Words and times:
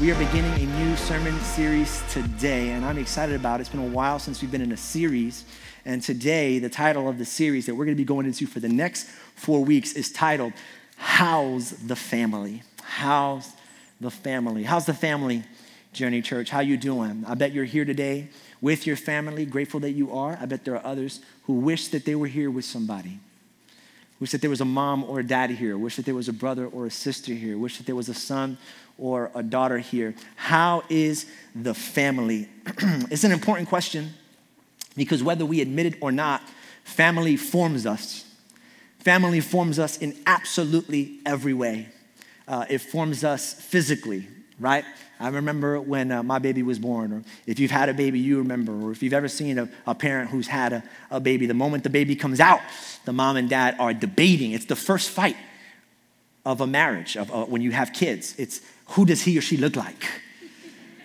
we 0.00 0.12
are 0.12 0.18
beginning 0.18 0.52
a 0.62 0.78
new 0.78 0.96
sermon 0.96 1.36
series 1.40 2.04
today, 2.12 2.70
and 2.70 2.84
I'm 2.84 2.98
excited 2.98 3.34
about 3.34 3.58
it. 3.58 3.62
It's 3.62 3.70
been 3.70 3.80
a 3.80 3.88
while 3.88 4.20
since 4.20 4.40
we've 4.40 4.50
been 4.50 4.60
in 4.60 4.70
a 4.70 4.76
series, 4.76 5.44
and 5.84 6.00
today, 6.00 6.60
the 6.60 6.68
title 6.68 7.08
of 7.08 7.18
the 7.18 7.24
series 7.24 7.66
that 7.66 7.74
we're 7.74 7.84
going 7.84 7.96
to 7.96 8.00
be 8.00 8.04
going 8.04 8.24
into 8.24 8.46
for 8.46 8.60
the 8.60 8.68
next 8.68 9.08
four 9.34 9.64
weeks 9.64 9.94
is 9.94 10.12
titled 10.12 10.52
How's 10.98 11.70
the 11.70 11.96
Family? 11.96 12.62
How's 12.80 13.50
the 14.00 14.12
Family? 14.12 14.62
How's 14.62 14.86
the 14.86 14.94
family, 14.94 15.42
Journey 15.92 16.22
Church? 16.22 16.48
How 16.48 16.60
you 16.60 16.76
doing? 16.76 17.24
I 17.26 17.34
bet 17.34 17.52
you're 17.52 17.64
here 17.64 17.84
today 17.84 18.28
with 18.60 18.86
your 18.86 18.96
family, 18.96 19.46
grateful 19.46 19.80
that 19.80 19.92
you 19.92 20.12
are. 20.12 20.38
I 20.40 20.46
bet 20.46 20.64
there 20.64 20.76
are 20.76 20.86
others 20.86 21.20
who 21.46 21.54
wish 21.54 21.88
that 21.88 22.04
they 22.04 22.14
were 22.14 22.28
here 22.28 22.52
with 22.52 22.64
somebody. 22.64 23.18
Wish 24.20 24.32
that 24.32 24.40
there 24.40 24.50
was 24.50 24.60
a 24.60 24.64
mom 24.64 25.04
or 25.04 25.20
a 25.20 25.24
daddy 25.24 25.54
here. 25.54 25.78
Wish 25.78 25.96
that 25.96 26.04
there 26.04 26.14
was 26.14 26.28
a 26.28 26.32
brother 26.32 26.66
or 26.66 26.86
a 26.86 26.90
sister 26.90 27.32
here. 27.32 27.56
Wish 27.56 27.78
that 27.78 27.86
there 27.86 27.94
was 27.94 28.08
a 28.08 28.14
son 28.14 28.58
or 28.98 29.30
a 29.34 29.42
daughter 29.42 29.78
here. 29.78 30.14
How 30.36 30.82
is 30.88 31.26
the 31.54 31.72
family? 31.72 32.48
it's 33.10 33.24
an 33.24 33.32
important 33.32 33.68
question 33.68 34.12
because 34.96 35.22
whether 35.22 35.46
we 35.46 35.60
admit 35.60 35.86
it 35.86 35.94
or 36.00 36.12
not, 36.12 36.42
family 36.84 37.36
forms 37.36 37.86
us. 37.86 38.24
Family 38.98 39.40
forms 39.40 39.78
us 39.78 39.96
in 39.98 40.16
absolutely 40.26 41.20
every 41.24 41.54
way. 41.54 41.88
Uh, 42.46 42.66
it 42.68 42.78
forms 42.78 43.24
us 43.24 43.54
physically, 43.54 44.26
right? 44.58 44.84
I 45.20 45.28
remember 45.28 45.80
when 45.80 46.10
uh, 46.10 46.22
my 46.22 46.38
baby 46.38 46.62
was 46.62 46.78
born, 46.78 47.12
or 47.12 47.22
if 47.46 47.58
you've 47.58 47.70
had 47.70 47.88
a 47.88 47.94
baby, 47.94 48.18
you 48.18 48.38
remember, 48.38 48.72
or 48.72 48.90
if 48.90 49.02
you've 49.02 49.12
ever 49.12 49.28
seen 49.28 49.58
a, 49.58 49.68
a 49.86 49.94
parent 49.94 50.30
who's 50.30 50.46
had 50.46 50.72
a, 50.72 50.82
a 51.10 51.20
baby, 51.20 51.46
the 51.46 51.54
moment 51.54 51.84
the 51.84 51.90
baby 51.90 52.16
comes 52.16 52.40
out, 52.40 52.60
the 53.04 53.12
mom 53.12 53.36
and 53.36 53.48
dad 53.48 53.76
are 53.78 53.92
debating. 53.92 54.52
It's 54.52 54.66
the 54.66 54.76
first 54.76 55.10
fight 55.10 55.36
of 56.48 56.62
a 56.62 56.66
marriage, 56.66 57.14
of, 57.16 57.30
uh, 57.30 57.44
when 57.44 57.60
you 57.60 57.72
have 57.72 57.92
kids. 57.92 58.34
It's 58.38 58.62
who 58.86 59.04
does 59.04 59.20
he 59.20 59.36
or 59.36 59.42
she 59.42 59.58
look 59.58 59.76
like? 59.76 60.08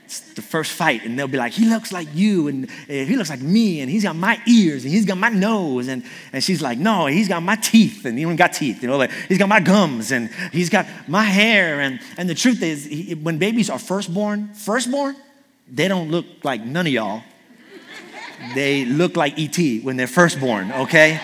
It's 0.05 0.21
the 0.35 0.41
first 0.41 0.71
fight, 0.71 1.03
and 1.03 1.19
they'll 1.19 1.27
be 1.27 1.37
like, 1.37 1.51
he 1.51 1.65
looks 1.65 1.91
like 1.91 2.07
you, 2.13 2.47
and 2.47 2.69
he 2.87 3.17
looks 3.17 3.29
like 3.29 3.41
me, 3.41 3.81
and 3.81 3.89
he's 3.89 4.03
got 4.03 4.15
my 4.15 4.39
ears, 4.47 4.85
and 4.85 4.93
he's 4.93 5.05
got 5.05 5.17
my 5.17 5.29
nose, 5.29 5.89
and, 5.89 6.03
and 6.31 6.41
she's 6.41 6.61
like, 6.61 6.77
no, 6.77 7.07
he's 7.07 7.27
got 7.27 7.43
my 7.43 7.57
teeth, 7.57 8.05
and 8.05 8.17
he 8.17 8.23
don't 8.23 8.37
got 8.37 8.53
teeth, 8.53 8.81
you 8.81 8.87
know, 8.87 8.97
like 8.97 9.11
he's 9.27 9.37
got 9.37 9.49
my 9.49 9.59
gums, 9.59 10.11
and 10.11 10.29
he's 10.53 10.69
got 10.69 10.85
my 11.07 11.23
hair, 11.23 11.81
and, 11.81 11.99
and 12.15 12.29
the 12.29 12.35
truth 12.35 12.61
is, 12.61 12.85
he, 12.85 13.13
when 13.15 13.37
babies 13.37 13.69
are 13.69 13.79
firstborn, 13.79 14.53
firstborn, 14.53 15.15
they 15.67 15.89
don't 15.89 16.09
look 16.09 16.25
like 16.43 16.63
none 16.63 16.87
of 16.87 16.93
y'all. 16.93 17.21
They 18.55 18.85
look 18.85 19.17
like 19.17 19.37
ET 19.37 19.83
when 19.83 19.97
they're 19.97 20.07
firstborn, 20.07 20.71
okay? 20.71 21.19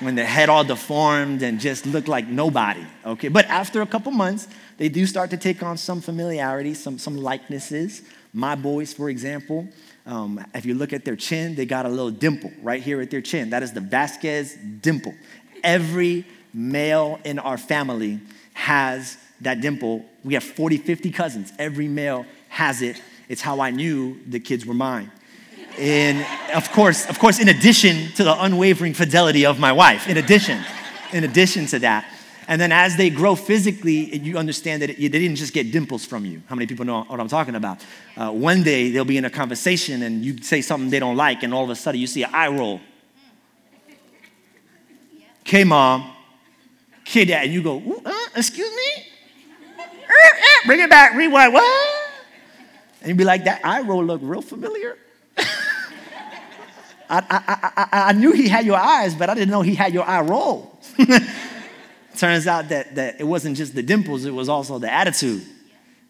When 0.00 0.14
their 0.14 0.26
head 0.26 0.48
all 0.48 0.64
deformed 0.64 1.42
and 1.42 1.60
just 1.60 1.86
look 1.86 2.08
like 2.08 2.26
nobody, 2.26 2.84
okay? 3.04 3.28
But 3.28 3.46
after 3.46 3.82
a 3.82 3.86
couple 3.86 4.12
months, 4.12 4.48
they 4.78 4.88
do 4.88 5.06
start 5.06 5.30
to 5.30 5.36
take 5.36 5.62
on 5.62 5.76
some 5.76 6.00
familiarity, 6.00 6.74
some, 6.74 6.98
some 6.98 7.16
likenesses. 7.16 8.02
My 8.32 8.54
boys, 8.54 8.94
for 8.94 9.10
example, 9.10 9.68
um, 10.06 10.44
if 10.54 10.64
you 10.64 10.74
look 10.74 10.92
at 10.92 11.04
their 11.04 11.16
chin, 11.16 11.54
they 11.54 11.66
got 11.66 11.84
a 11.84 11.88
little 11.88 12.10
dimple 12.10 12.50
right 12.62 12.82
here 12.82 13.00
at 13.00 13.10
their 13.10 13.20
chin. 13.20 13.50
That 13.50 13.62
is 13.62 13.72
the 13.72 13.80
Vasquez 13.80 14.56
dimple. 14.80 15.14
Every 15.62 16.24
male 16.54 17.20
in 17.24 17.38
our 17.38 17.58
family 17.58 18.20
has 18.54 19.18
that 19.42 19.60
dimple. 19.60 20.04
We 20.24 20.34
have 20.34 20.44
40, 20.44 20.78
50 20.78 21.10
cousins. 21.10 21.52
Every 21.58 21.88
male 21.88 22.24
has 22.48 22.82
it. 22.82 23.00
It's 23.28 23.42
how 23.42 23.60
I 23.60 23.70
knew 23.70 24.18
the 24.26 24.40
kids 24.40 24.64
were 24.64 24.74
mine. 24.74 25.12
And 25.80 26.26
of 26.54 26.70
course, 26.72 27.08
of 27.08 27.18
course, 27.18 27.40
in 27.40 27.48
addition 27.48 28.12
to 28.12 28.24
the 28.24 28.42
unwavering 28.42 28.92
fidelity 28.92 29.46
of 29.46 29.58
my 29.58 29.72
wife, 29.72 30.08
in 30.08 30.18
addition, 30.18 30.62
in 31.12 31.24
addition 31.24 31.64
to 31.66 31.78
that. 31.78 32.04
And 32.48 32.60
then 32.60 32.70
as 32.70 32.96
they 32.96 33.08
grow 33.08 33.34
physically, 33.34 34.18
you 34.18 34.36
understand 34.36 34.82
that 34.82 34.90
it, 34.90 34.98
they 34.98 35.08
didn't 35.08 35.36
just 35.36 35.54
get 35.54 35.72
dimples 35.72 36.04
from 36.04 36.26
you. 36.26 36.42
How 36.48 36.54
many 36.54 36.66
people 36.66 36.84
know 36.84 37.04
what 37.04 37.18
I'm 37.18 37.28
talking 37.28 37.54
about? 37.54 37.82
Uh, 38.14 38.30
one 38.30 38.62
day 38.62 38.90
they'll 38.90 39.06
be 39.06 39.16
in 39.16 39.24
a 39.24 39.30
conversation 39.30 40.02
and 40.02 40.22
you 40.22 40.42
say 40.42 40.60
something 40.60 40.90
they 40.90 40.98
don't 40.98 41.16
like, 41.16 41.42
and 41.44 41.54
all 41.54 41.64
of 41.64 41.70
a 41.70 41.76
sudden 41.76 41.98
you 41.98 42.06
see 42.06 42.24
an 42.24 42.30
eye 42.34 42.48
roll. 42.48 42.80
Okay, 45.42 45.64
mom. 45.64 46.10
Okay, 47.00 47.24
dad. 47.24 47.44
And 47.44 47.54
you 47.54 47.62
go, 47.62 48.02
uh, 48.04 48.12
excuse 48.36 48.70
me? 48.70 49.06
Bring 50.66 50.80
it 50.80 50.90
back, 50.90 51.14
rewind. 51.14 51.54
What? 51.54 52.10
And 53.00 53.08
you'd 53.08 53.16
be 53.16 53.24
like, 53.24 53.44
that 53.44 53.64
eye 53.64 53.80
roll 53.80 54.04
look 54.04 54.20
real 54.22 54.42
familiar. 54.42 54.98
I, 57.10 57.18
I, 57.28 57.88
I, 57.92 58.08
I, 58.10 58.12
knew 58.12 58.32
he 58.32 58.46
had 58.48 58.64
your 58.64 58.76
eyes, 58.76 59.16
but 59.16 59.28
I 59.28 59.34
didn't 59.34 59.50
know 59.50 59.62
he 59.62 59.74
had 59.74 59.92
your 59.92 60.04
eye 60.04 60.20
roll. 60.20 60.78
Turns 62.16 62.46
out 62.46 62.68
that, 62.68 62.94
that 62.94 63.20
it 63.20 63.24
wasn't 63.24 63.56
just 63.56 63.74
the 63.74 63.82
dimples, 63.82 64.24
it 64.24 64.30
was 64.30 64.48
also 64.48 64.78
the 64.78 64.92
attitude 64.92 65.44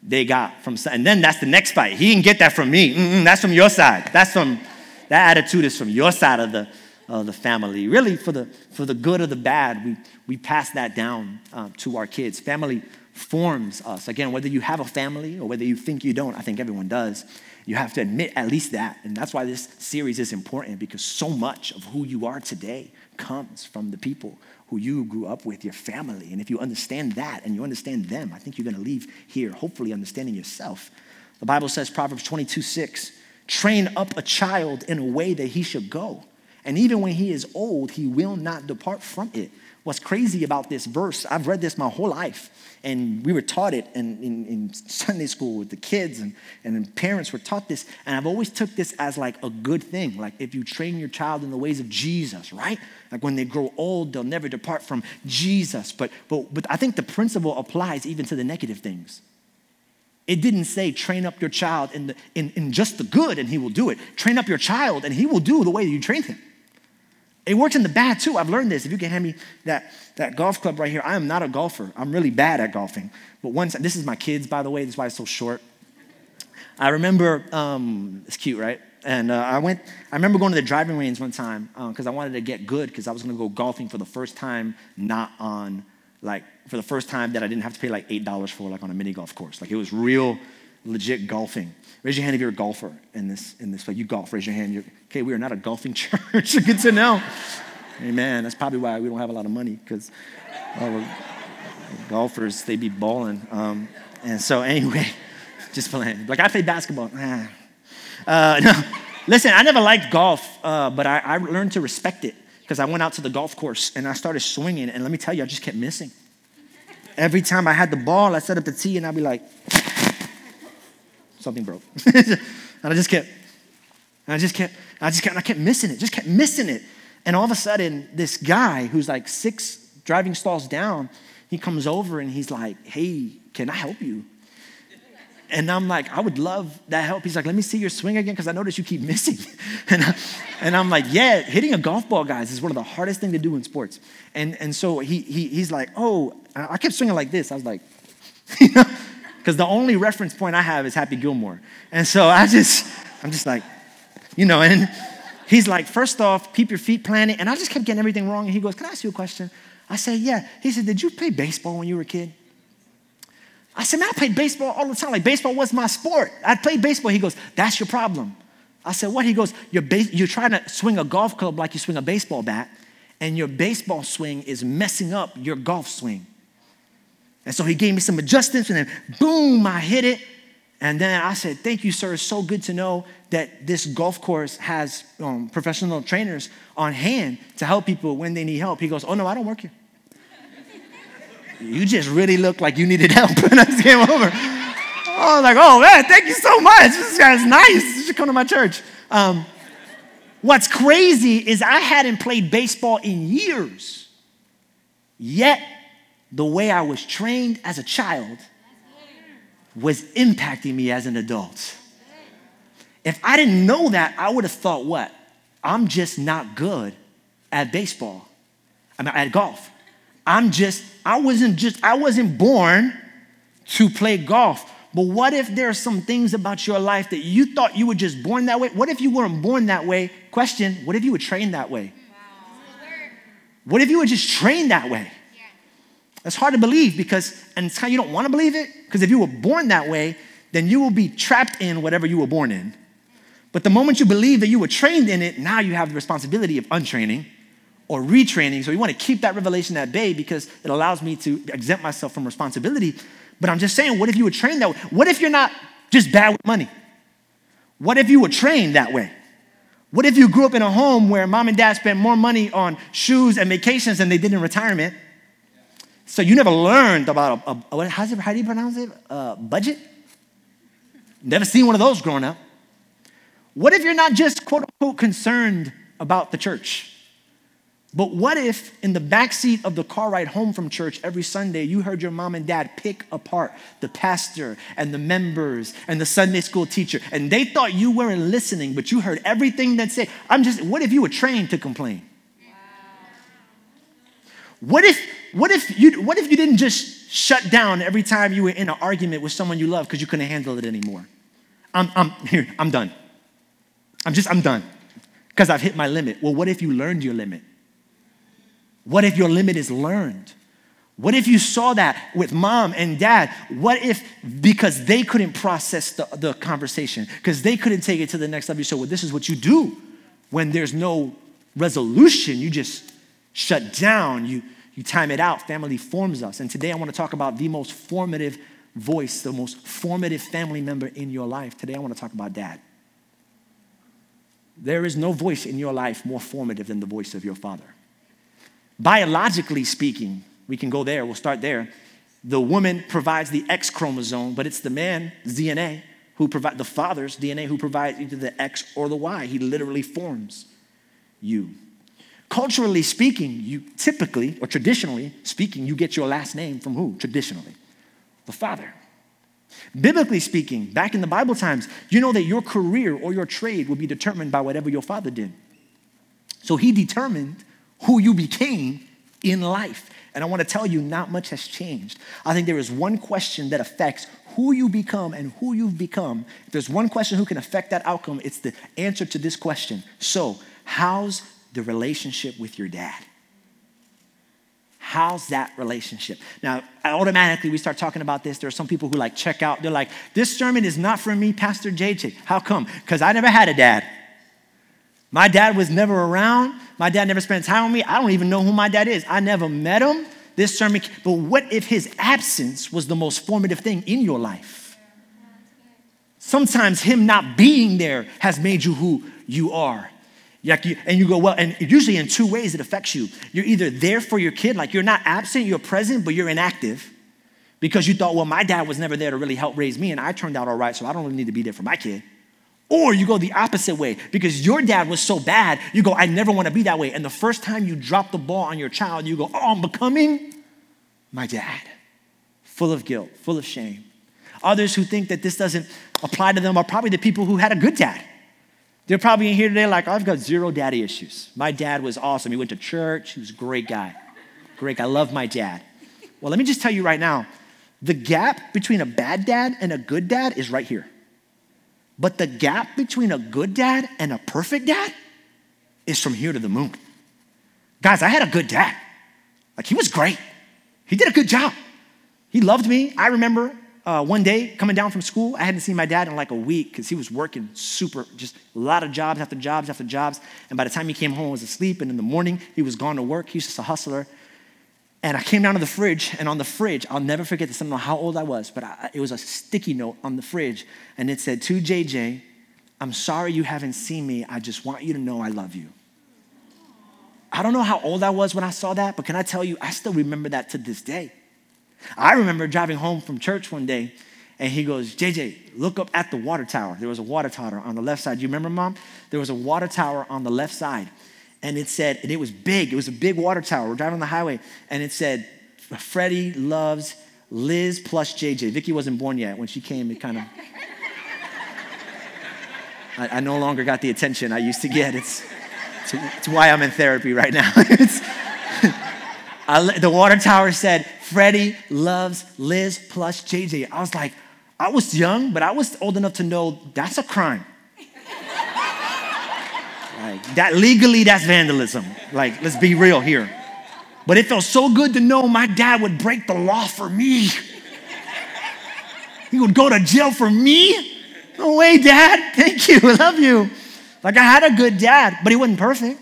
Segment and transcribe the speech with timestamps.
[0.02, 1.94] they got from, and then that's the next fight.
[1.94, 2.94] He didn't get that from me.
[2.94, 4.10] Mm-mm, that's from your side.
[4.12, 4.60] That's from,
[5.08, 6.68] that attitude is from your side of the,
[7.08, 7.88] of the family.
[7.88, 9.96] Really, for the, for the good or the bad, we,
[10.26, 12.40] we pass that down uh, to our kids.
[12.40, 12.82] Family
[13.12, 14.08] forms us.
[14.08, 16.88] Again, whether you have a family or whether you think you don't, I think everyone
[16.88, 17.24] does.
[17.70, 18.98] You have to admit at least that.
[19.04, 22.90] And that's why this series is important because so much of who you are today
[23.16, 24.36] comes from the people
[24.70, 26.32] who you grew up with, your family.
[26.32, 29.06] And if you understand that and you understand them, I think you're going to leave
[29.28, 30.90] here hopefully understanding yourself.
[31.38, 33.12] The Bible says, Proverbs 22 6,
[33.46, 36.24] train up a child in a way that he should go.
[36.64, 39.52] And even when he is old, he will not depart from it.
[39.84, 43.74] What's crazy about this verse, I've read this my whole life, and we were taught
[43.74, 47.84] it in, in, in, Sunday school with the kids, and, and parents were taught this,
[48.06, 50.16] and I've always took this as like a good thing.
[50.16, 52.78] Like if you train your child in the ways of Jesus, right?
[53.12, 55.92] Like when they grow old, they'll never depart from Jesus.
[55.92, 59.20] But, but, but I think the principle applies even to the negative things.
[60.26, 63.48] It didn't say train up your child in, the, in, in just the good and
[63.48, 63.98] he will do it.
[64.16, 66.38] Train up your child and he will do the way you train him.
[67.46, 68.36] It works in the bad too.
[68.36, 68.84] I've learned this.
[68.84, 69.34] If you can hand me
[69.64, 71.92] that, that golf club right here, I am not a golfer.
[71.96, 73.10] I'm really bad at golfing.
[73.42, 75.62] But once, this is my kids, by the way, this is why it's so short.
[76.78, 78.80] I remember, um, it's cute, right?
[79.04, 79.80] And uh, I went,
[80.12, 82.66] I remember going to the driving range one time because uh, I wanted to get
[82.66, 85.84] good because I was going to go golfing for the first time, not on,
[86.22, 88.82] like, for the first time that I didn't have to pay like $8 for, like
[88.82, 89.60] on a mini golf course.
[89.60, 90.38] Like, it was real,
[90.84, 91.74] legit golfing.
[92.02, 93.94] Raise your hand if you're a golfer in this, in this way.
[93.94, 94.72] You golf, raise your hand.
[94.72, 96.64] You're, okay, we are not a golfing church.
[96.64, 97.22] Good to know.
[98.02, 98.44] Amen.
[98.44, 100.10] That's probably why we don't have a lot of money because
[102.08, 103.46] golfers, they be balling.
[103.50, 103.88] Um,
[104.22, 105.08] and so, anyway,
[105.72, 106.26] just playing.
[106.26, 107.10] Like, I play basketball.
[107.14, 107.50] Ah.
[108.26, 108.72] Uh, no,
[109.26, 112.84] listen, I never liked golf, uh, but I, I learned to respect it because I
[112.84, 114.88] went out to the golf course and I started swinging.
[114.88, 116.10] And let me tell you, I just kept missing.
[117.16, 119.42] Every time I had the ball, I set up the tee and I'd be like,
[121.40, 121.82] something broke.
[122.82, 123.28] And I just kept,
[124.26, 126.82] I just kept, I just kept, I kept missing it, just kept missing it.
[127.26, 131.10] And all of a sudden, this guy who's like six driving stalls down,
[131.48, 134.24] he comes over and he's like, hey, can I help you?
[135.52, 137.24] And I'm like, I would love that help.
[137.24, 139.36] He's like, let me see your swing again because I notice you keep missing.
[139.88, 140.16] and, I,
[140.60, 143.32] and I'm like, yeah, hitting a golf ball, guys, is one of the hardest things
[143.32, 143.98] to do in sports.
[144.34, 147.50] And, and so he, he, he's like, oh, I kept swinging like this.
[147.50, 147.80] I was like,
[148.60, 148.84] you know,
[149.40, 151.60] because the only reference point I have is Happy Gilmore.
[151.90, 152.86] And so I just,
[153.24, 153.62] I'm just like,
[154.36, 154.88] you know, and
[155.48, 157.40] he's like, first off, keep your feet planted.
[157.40, 158.44] And I just kept getting everything wrong.
[158.44, 159.50] And he goes, can I ask you a question?
[159.88, 160.46] I said, yeah.
[160.62, 162.32] He said, did you play baseball when you were a kid?
[163.74, 165.10] I said, man, I played baseball all the time.
[165.10, 166.30] Like baseball was my sport.
[166.44, 167.10] I played baseball.
[167.10, 168.36] He goes, that's your problem.
[168.84, 169.24] I said, what?
[169.24, 172.42] He goes, you're, you're trying to swing a golf club like you swing a baseball
[172.42, 172.70] bat,
[173.20, 176.26] and your baseball swing is messing up your golf swing.
[177.44, 180.20] And so he gave me some adjustments, and then boom, I hit it.
[180.82, 182.14] And then I said, Thank you, sir.
[182.14, 187.38] It's so good to know that this golf course has um, professional trainers on hand
[187.58, 188.80] to help people when they need help.
[188.80, 189.72] He goes, Oh, no, I don't work here
[191.60, 193.30] you just really look like you needed help.
[193.50, 194.30] and I came over.
[194.32, 196.92] I was like, oh man, thank you so much.
[196.92, 197.96] This guy's nice.
[197.96, 198.82] You should come to my church.
[199.10, 199.44] Um,
[200.40, 204.08] what's crazy is I hadn't played baseball in years.
[205.18, 205.60] Yet,
[206.32, 208.38] the way I was trained as a child
[209.74, 211.76] was impacting me as an adult.
[213.04, 215.12] If I didn't know that, I would have thought, what?
[215.62, 216.94] I'm just not good
[217.50, 218.26] at baseball.
[218.98, 219.70] I mean, at golf.
[220.26, 222.92] I'm just, I wasn't just, I wasn't born
[223.66, 224.70] to play golf.
[224.92, 227.94] But what if there are some things about your life that you thought you were
[227.94, 228.68] just born that way?
[228.68, 230.10] What if you weren't born that way?
[230.30, 231.92] Question, what if you were trained that way?
[233.64, 235.10] What if you were just trained that way?
[236.22, 238.68] That's hard to believe because, and it's kind of, you don't want to believe it
[238.84, 240.16] because if you were born that way,
[240.52, 242.74] then you will be trapped in whatever you were born in.
[243.52, 245.94] But the moment you believe that you were trained in it, now you have the
[245.94, 247.26] responsibility of untraining
[247.88, 248.64] or retraining.
[248.64, 251.82] So you want to keep that revelation at bay because it allows me to exempt
[251.82, 252.94] myself from responsibility.
[253.40, 254.76] But I'm just saying, what if you were trained that way?
[254.90, 255.50] What if you're not
[255.90, 256.68] just bad with money?
[257.78, 259.10] What if you were trained that way?
[259.90, 262.52] What if you grew up in a home where mom and dad spent more money
[262.52, 264.94] on shoes and vacations than they did in retirement?
[266.10, 268.90] So you never learned about a, a, a how do you pronounce it?
[269.48, 269.78] Budget?
[271.22, 272.36] Never seen one of those growing up.
[273.54, 276.96] What if you're not just quote unquote concerned about the church?
[277.94, 281.22] But what if in the back seat of the car ride home from church every
[281.22, 286.00] Sunday you heard your mom and dad pick apart the pastor and the members and
[286.00, 289.92] the Sunday school teacher and they thought you weren't listening but you heard everything that
[289.92, 292.02] said I'm just what if you were trained to complain?
[294.58, 298.44] What if what if you what if you didn't just shut down every time you
[298.44, 301.06] were in an argument with someone you love because you couldn't handle it anymore?
[301.74, 302.92] I'm I'm here, I'm done.
[304.04, 304.62] I'm just I'm done.
[305.28, 306.18] Because I've hit my limit.
[306.20, 307.42] Well, what if you learned your limit?
[308.84, 310.32] What if your limit is learned?
[310.96, 313.30] What if you saw that with mom and dad?
[313.48, 314.02] What if,
[314.42, 318.50] because they couldn't process the, the conversation, because they couldn't take it to the next
[318.50, 319.78] level, you said, well, this is what you do
[320.28, 321.14] when there's no
[321.56, 322.36] resolution.
[322.36, 322.92] You just
[323.32, 324.42] shut down, you,
[324.74, 325.42] you time it out.
[325.42, 326.40] Family forms us.
[326.40, 328.38] And today I want to talk about the most formative
[328.74, 331.56] voice, the most formative family member in your life.
[331.56, 332.60] Today I want to talk about dad.
[334.56, 337.64] There is no voice in your life more formative than the voice of your father.
[338.78, 341.70] Biologically speaking, we can go there, we'll start there.
[342.22, 345.82] The woman provides the X chromosome, but it's the man's DNA
[346.16, 349.24] who provide the father's DNA who provides either the X or the Y.
[349.24, 350.44] He literally forms
[351.22, 351.50] you.
[352.30, 356.96] Culturally speaking, you typically or traditionally speaking, you get your last name from who?
[356.96, 357.54] Traditionally,
[358.24, 358.72] the father.
[359.78, 363.68] Biblically speaking, back in the Bible times, you know that your career or your trade
[363.68, 365.32] will be determined by whatever your father did.
[366.42, 367.44] So he determined
[367.82, 368.88] who you became
[369.24, 369.90] in life.
[370.14, 371.98] And I want to tell you, not much has changed.
[372.24, 374.06] I think there is one question that affects
[374.36, 376.24] who you become and who you've become.
[376.46, 379.82] If there's one question who can affect that outcome, it's the answer to this question.
[379.98, 381.22] So, how's
[381.52, 383.02] the relationship with your dad?
[384.78, 386.18] How's that relationship?
[386.42, 388.38] Now, automatically we start talking about this.
[388.38, 389.62] There are some people who like check out.
[389.62, 392.14] They're like, this sermon is not for me, Pastor JJ.
[392.24, 392.66] How come?
[392.80, 393.84] Because I never had a dad.
[395.12, 396.60] My dad was never around.
[396.78, 397.84] My dad never spent time with me.
[397.84, 399.04] I don't even know who my dad is.
[399.08, 400.06] I never met him.
[400.36, 404.76] This sermon, but what if his absence was the most formative thing in your life?
[406.18, 409.90] Sometimes him not being there has made you who you are.
[410.42, 413.08] And you go, well, and usually in two ways it affects you.
[413.32, 416.90] You're either there for your kid, like you're not absent, you're present, but you're inactive
[417.60, 420.00] because you thought, well, my dad was never there to really help raise me, and
[420.00, 421.76] I turned out all right, so I don't really need to be there for my
[421.76, 422.02] kid.
[422.70, 426.06] Or you go the opposite way because your dad was so bad, you go, I
[426.06, 426.92] never want to be that way.
[426.92, 429.60] And the first time you drop the ball on your child, you go, Oh, I'm
[429.60, 430.34] becoming
[431.10, 431.60] my dad.
[432.44, 433.84] Full of guilt, full of shame.
[434.44, 435.66] Others who think that this doesn't
[436.02, 438.00] apply to them are probably the people who had a good dad.
[438.90, 441.30] They're probably in here today like, I've got zero daddy issues.
[441.36, 442.32] My dad was awesome.
[442.32, 443.94] He went to church, he was a great guy.
[444.56, 444.82] Great guy.
[444.82, 445.62] I love my dad.
[446.20, 447.24] Well, let me just tell you right now
[447.80, 450.88] the gap between a bad dad and a good dad is right here.
[452.00, 454.92] But the gap between a good dad and a perfect dad
[455.86, 456.74] is from here to the moon.
[457.82, 458.74] Guys, I had a good dad.
[459.56, 460.18] Like, he was great.
[460.84, 461.52] He did a good job.
[462.30, 462.92] He loved me.
[462.98, 463.56] I remember
[463.86, 466.36] uh, one day coming down from school, I hadn't seen my dad in like a
[466.36, 470.20] week because he was working super, just a lot of jobs after jobs after jobs.
[470.50, 471.80] And by the time he came home, I was asleep.
[471.80, 473.30] And in the morning, he was gone to work.
[473.30, 474.06] He was just a hustler.
[475.02, 477.62] And I came down to the fridge, and on the fridge, I'll never forget this.
[477.62, 480.16] I don't know how old I was, but I, it was a sticky note on
[480.16, 480.66] the fridge,
[480.98, 482.20] and it said, To JJ,
[482.82, 484.26] I'm sorry you haven't seen me.
[484.28, 485.68] I just want you to know I love you.
[487.32, 489.42] I don't know how old I was when I saw that, but can I tell
[489.42, 491.12] you, I still remember that to this day.
[491.96, 493.92] I remember driving home from church one day,
[494.38, 496.76] and he goes, JJ, look up at the water tower.
[496.78, 498.20] There was a water tower on the left side.
[498.20, 498.76] You remember, mom?
[499.10, 500.88] There was a water tower on the left side
[501.42, 503.68] and it said, and it was big, it was a big water tower.
[503.68, 506.94] We're driving on the highway, and it said, Freddie loves
[507.30, 508.50] Liz plus JJ.
[508.50, 509.38] Vicky wasn't born yet.
[509.38, 510.24] When she came, it kind of.
[512.98, 514.94] I, I, no longer got the attention I used to get.
[514.96, 515.24] It's,
[515.82, 517.50] it's, it's why I'm in therapy right now.
[519.48, 523.70] I, the water tower said, Freddie loves Liz plus JJ.
[523.72, 524.12] I was like,
[524.58, 527.44] I was young, but I was old enough to know that's a crime.
[530.00, 531.84] Like that legally, that's vandalism.
[532.12, 533.28] Like, let's be real here.
[534.06, 537.28] But it felt so good to know my dad would break the law for me.
[539.30, 541.04] He would go to jail for me.
[541.38, 542.34] No way, Dad.
[542.34, 542.80] Thank you.
[542.82, 543.50] I love you.
[544.02, 546.00] Like I had a good dad, but he wasn't perfect.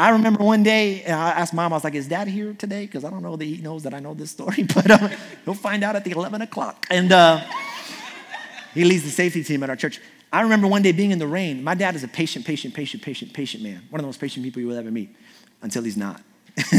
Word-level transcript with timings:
I 0.00 0.08
remember 0.10 0.42
one 0.42 0.62
day, 0.62 1.04
I 1.04 1.32
asked 1.32 1.52
mom, 1.52 1.74
I 1.74 1.76
was 1.76 1.84
like, 1.84 1.94
is 1.94 2.08
dad 2.08 2.26
here 2.26 2.54
today? 2.54 2.86
Because 2.86 3.04
I 3.04 3.10
don't 3.10 3.22
know 3.22 3.36
that 3.36 3.44
he 3.44 3.58
knows 3.58 3.82
that 3.82 3.92
I 3.92 4.00
know 4.00 4.14
this 4.14 4.30
story, 4.30 4.62
but 4.74 4.90
uh, 4.90 5.08
he'll 5.44 5.52
find 5.52 5.84
out 5.84 5.94
at 5.94 6.04
the 6.04 6.12
11 6.12 6.40
o'clock. 6.40 6.86
And 6.88 7.12
uh, 7.12 7.42
he 8.72 8.84
leads 8.84 9.02
the 9.02 9.10
safety 9.10 9.44
team 9.44 9.62
at 9.62 9.68
our 9.68 9.76
church. 9.76 10.00
I 10.32 10.40
remember 10.40 10.68
one 10.68 10.80
day 10.80 10.92
being 10.92 11.10
in 11.10 11.18
the 11.18 11.26
rain. 11.26 11.62
My 11.62 11.74
dad 11.74 11.96
is 11.96 12.02
a 12.02 12.08
patient, 12.08 12.46
patient, 12.46 12.72
patient, 12.72 13.02
patient, 13.02 13.34
patient 13.34 13.62
man. 13.62 13.82
One 13.90 14.00
of 14.00 14.02
the 14.02 14.08
most 14.08 14.20
patient 14.20 14.42
people 14.42 14.62
you 14.62 14.68
will 14.68 14.78
ever 14.78 14.90
meet 14.90 15.14
until 15.60 15.82
he's 15.82 15.98
not. 15.98 16.22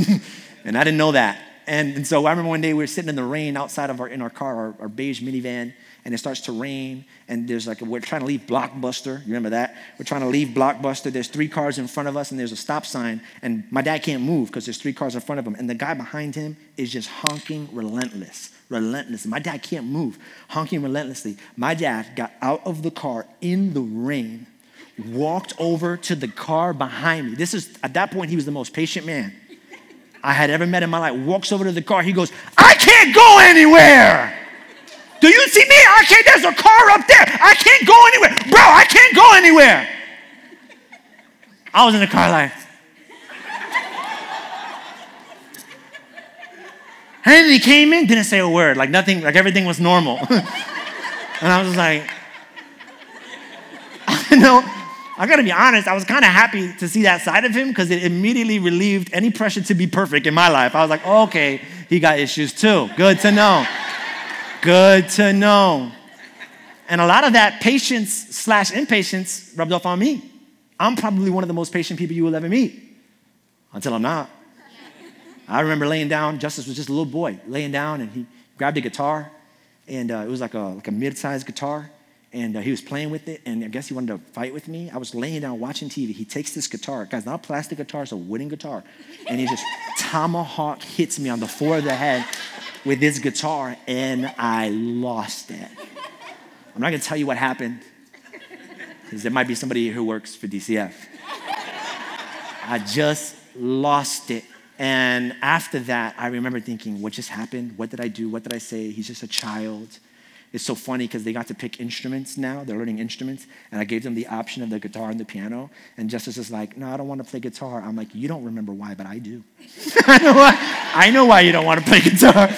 and 0.66 0.76
I 0.76 0.84
didn't 0.84 0.98
know 0.98 1.12
that. 1.12 1.40
And, 1.68 1.98
and, 1.98 2.08
so 2.08 2.26
I 2.26 2.32
remember 2.32 2.50
one 2.50 2.62
day 2.62 2.74
we 2.74 2.82
were 2.82 2.88
sitting 2.88 3.10
in 3.10 3.16
the 3.16 3.24
rain 3.24 3.56
outside 3.56 3.92
of 3.92 4.02
our, 4.02 4.08
in 4.08 4.24
our 4.24 4.32
car, 4.32 4.56
our, 4.56 4.76
our 4.82 4.90
beige 4.90 5.22
minivan, 5.22 5.74
and 6.06 6.14
it 6.14 6.18
starts 6.18 6.42
to 6.42 6.52
rain. 6.52 7.06
And 7.28 7.48
there's 7.48 7.68
like, 7.68 7.82
we're 7.82 8.00
trying 8.00 8.22
to 8.22 8.28
leave 8.28 8.42
Blockbuster. 8.42 9.20
You 9.20 9.28
remember 9.28 9.52
that? 9.52 9.76
We're 9.98 10.06
trying 10.06 10.22
to 10.22 10.28
leave 10.28 10.50
Blockbuster. 10.50 11.12
There's 11.12 11.28
three 11.28 11.48
cars 11.48 11.78
in 11.78 11.88
front 11.88 12.10
of 12.10 12.18
us, 12.18 12.32
and 12.32 12.40
there's 12.40 12.52
a 12.52 12.58
stop 12.58 12.86
sign. 12.86 13.22
And 13.42 13.64
my 13.72 13.82
dad 13.82 14.04
can't 14.04 14.24
move 14.24 14.48
because 14.50 14.66
there's 14.66 14.78
three 14.78 14.94
cars 14.94 15.16
in 15.16 15.22
front 15.22 15.40
of 15.40 15.48
him. 15.48 15.56
And 15.56 15.70
the 15.70 15.76
guy 15.76 15.94
behind 15.94 16.36
him 16.36 16.58
is 16.78 16.92
just 16.92 17.10
honking 17.10 17.70
relentless 17.72 18.52
relentlessly. 18.72 19.30
My 19.30 19.40
dad 19.40 19.62
can't 19.62 19.86
move, 19.86 20.18
honking 20.48 20.82
relentlessly. 20.82 21.38
My 21.56 21.74
dad 21.74 22.16
got 22.16 22.32
out 22.42 22.62
of 22.66 22.82
the 22.82 22.90
car 22.90 23.28
in 23.42 23.74
the 23.74 23.82
rain, 23.82 24.48
walked 25.08 25.54
over 25.60 25.98
to 25.98 26.16
the 26.16 26.30
car 26.30 26.74
behind 26.74 27.32
me. 27.32 27.36
This 27.36 27.54
is, 27.54 27.78
at 27.84 27.94
that 27.96 28.12
point, 28.12 28.30
he 28.30 28.36
was 28.36 28.46
the 28.46 28.52
most 28.52 28.74
patient 28.74 29.06
man 29.06 29.34
I 30.24 30.34
had 30.34 30.50
ever 30.50 30.66
met 30.66 30.84
in 30.84 30.90
my 30.90 31.00
life. 31.00 31.20
Walks 31.26 31.52
over 31.52 31.66
to 31.66 31.72
the 31.72 31.82
car. 31.82 32.02
He 32.02 32.14
goes, 32.14 32.32
I 32.58 32.76
can't 32.76 33.14
go 33.14 33.40
anywhere. 33.42 34.38
Do 35.22 35.28
you 35.28 35.48
see 35.48 35.62
me? 35.62 35.76
I 35.76 36.04
can't, 36.08 36.26
there's 36.26 36.44
a 36.44 36.56
car 36.56 36.90
up 36.90 37.08
there. 37.08 37.26
I 37.42 37.54
can't 37.54 37.88
go 37.88 37.98
anywhere. 38.08 38.36
Bro, 38.50 38.62
I 38.62 38.86
can't 38.86 39.16
go 39.16 39.34
anywhere. 39.36 39.88
I 41.74 41.86
was 41.86 41.94
in 41.94 42.02
the 42.02 42.08
car 42.08 42.30
like, 42.30 42.52
And 47.24 47.52
he 47.52 47.60
came 47.60 47.94
in, 47.94 48.08
didn't 48.08 48.24
say 48.24 48.40
a 48.40 48.50
word, 48.50 48.78
like 48.78 48.90
nothing, 48.90 49.22
like 49.22 49.36
everything 49.36 49.66
was 49.66 49.80
normal. 49.80 50.18
and 50.30 51.52
I 51.54 51.62
was 51.64 51.76
like, 51.76 52.10
you 54.32 54.38
know, 54.38 54.64
I 55.18 55.28
gotta 55.28 55.44
be 55.44 55.52
honest, 55.52 55.88
I 55.88 55.94
was 55.94 56.04
kind 56.04 56.26
of 56.26 56.32
happy 56.32 56.74
to 56.74 56.88
see 56.88 57.04
that 57.04 57.22
side 57.22 57.46
of 57.46 57.54
him 57.54 57.68
because 57.68 57.92
it 57.92 58.04
immediately 58.04 58.58
relieved 58.58 59.12
any 59.14 59.30
pressure 59.30 59.62
to 59.62 59.76
be 59.76 59.86
perfect 59.86 60.26
in 60.26 60.34
my 60.34 60.50
life. 60.50 60.74
I 60.74 60.82
was 60.82 60.90
like, 60.90 61.06
okay, 61.06 61.62
he 61.90 62.00
got 62.00 62.18
issues 62.18 62.54
too. 62.54 62.90
Good 62.98 63.20
to 63.20 63.32
know. 63.32 63.68
Good 64.62 65.10
to 65.10 65.34
know. 65.34 65.92
And 66.88 67.02
a 67.02 67.08
lot 67.08 67.24
of 67.24 67.34
that 67.34 67.62
patience 67.62 68.14
slash 68.14 68.72
impatience 68.72 69.54
rubbed 69.56 69.72
off 69.72 69.88
on 69.88 69.98
me. 69.98 70.30
I'm 70.80 70.96
probably 70.96 71.32
one 71.32 71.44
of 71.44 71.48
the 71.48 71.54
most 71.54 71.74
patient 71.74 71.98
people 71.98 72.16
you 72.16 72.24
will 72.24 72.36
ever 72.36 72.48
meet 72.48 72.80
until 73.74 73.96
I'm 73.96 74.04
not. 74.04 74.30
I 75.48 75.62
remember 75.62 75.88
laying 75.88 76.10
down, 76.10 76.38
Justice 76.38 76.68
was 76.68 76.76
just 76.76 76.90
a 76.90 76.92
little 76.92 77.06
boy, 77.06 77.40
laying 77.48 77.72
down, 77.72 78.02
and 78.02 78.12
he 78.12 78.26
grabbed 78.58 78.78
a 78.78 78.82
guitar, 78.82 79.32
and 79.88 80.12
uh, 80.12 80.18
it 80.18 80.28
was 80.28 80.42
like 80.42 80.54
a, 80.54 80.60
like 80.60 80.88
a 80.88 80.92
mid 80.92 81.18
sized 81.18 81.48
guitar, 81.48 81.90
and 82.32 82.56
uh, 82.56 82.60
he 82.62 82.70
was 82.70 82.82
playing 82.82 83.10
with 83.10 83.28
it, 83.28 83.42
and 83.46 83.64
I 83.64 83.68
guess 83.68 83.88
he 83.88 83.96
wanted 83.96 84.14
to 84.14 84.32
fight 84.32 84.54
with 84.54 84.68
me. 84.68 84.92
I 84.92 84.98
was 84.98 85.16
laying 85.16 85.42
down 85.42 85.60
watching 85.60 85.90
TV. 85.90 86.14
He 86.14 86.24
takes 86.24 86.54
this 86.54 86.68
guitar, 86.68 87.06
guys, 87.06 87.26
not 87.26 87.36
a 87.36 87.40
plastic 87.40 87.80
guitar, 87.80 88.04
it's 88.04 88.12
a 88.12 88.18
wooden 88.18 88.48
guitar, 88.48 88.84
and 89.28 89.40
he 89.40 89.48
just 89.48 89.64
tomahawk 89.98 90.84
hits 90.84 91.20
me 91.20 91.30
on 91.30 91.40
the 91.40 91.48
floor 91.48 91.80
of 91.80 91.84
the 91.84 91.96
head 91.96 92.26
with 92.86 93.00
this 93.00 93.20
guitar, 93.20 93.78
and 93.88 94.34
I 94.38 94.70
lost 94.70 95.52
it. 95.52 95.68
I'm 96.76 96.82
not 96.82 96.92
gonna 96.92 97.00
tell 97.00 97.18
you 97.18 97.28
what 97.28 97.38
happened, 97.38 97.82
because 99.04 99.24
there 99.24 99.32
might 99.32 99.48
be 99.48 99.56
somebody 99.56 99.90
who 99.90 100.04
works 100.04 100.36
for 100.36 100.48
DCF. 100.48 100.94
I 102.66 102.80
just 102.80 103.36
lost 103.56 104.32
it. 104.32 104.46
And 104.80 105.36
after 105.42 105.80
that, 105.80 106.16
I 106.18 106.28
remember 106.28 106.60
thinking, 106.60 107.02
what 107.02 107.14
just 107.14 107.30
happened? 107.30 107.78
What 107.78 107.90
did 107.90 108.00
I 108.02 108.08
do? 108.08 108.30
What 108.30 108.44
did 108.44 108.54
I 108.54 108.58
say? 108.58 108.90
He's 108.90 109.08
just 109.08 109.22
a 109.22 109.28
child. 109.28 110.00
It's 110.54 110.66
so 110.66 110.76
funny 110.76 111.08
because 111.08 111.24
they 111.24 111.32
got 111.32 111.48
to 111.48 111.56
pick 111.56 111.80
instruments 111.80 112.38
now. 112.38 112.64
They're 112.66 112.78
learning 112.78 113.00
instruments. 113.00 113.48
And 113.72 113.80
I 113.80 113.86
gave 113.86 114.04
them 114.04 114.16
the 114.16 114.28
option 114.28 114.62
of 114.64 114.70
the 114.70 114.80
guitar 114.80 115.10
and 115.10 115.20
the 115.20 115.24
piano. 115.24 115.70
And 115.96 116.10
Justice 116.10 116.38
is 116.38 116.52
like, 116.52 116.76
no, 116.76 116.94
I 116.94 116.98
don't 116.98 117.08
want 117.08 117.24
to 117.24 117.30
play 117.30 117.40
guitar. 117.40 117.82
I'm 117.82 117.96
like, 117.96 118.14
you 118.14 118.28
don't 118.28 118.44
remember 118.44 118.74
why, 118.74 118.94
but 118.94 119.06
I 119.06 119.20
do. 119.20 119.44
I, 120.08 120.18
know 120.18 120.34
why, 120.34 120.92
I 120.94 121.10
know 121.10 121.26
why 121.26 121.42
you 121.42 121.54
don't 121.54 121.66
want 121.66 121.80
to 121.80 121.86
play 121.86 122.02
guitar. 122.02 122.50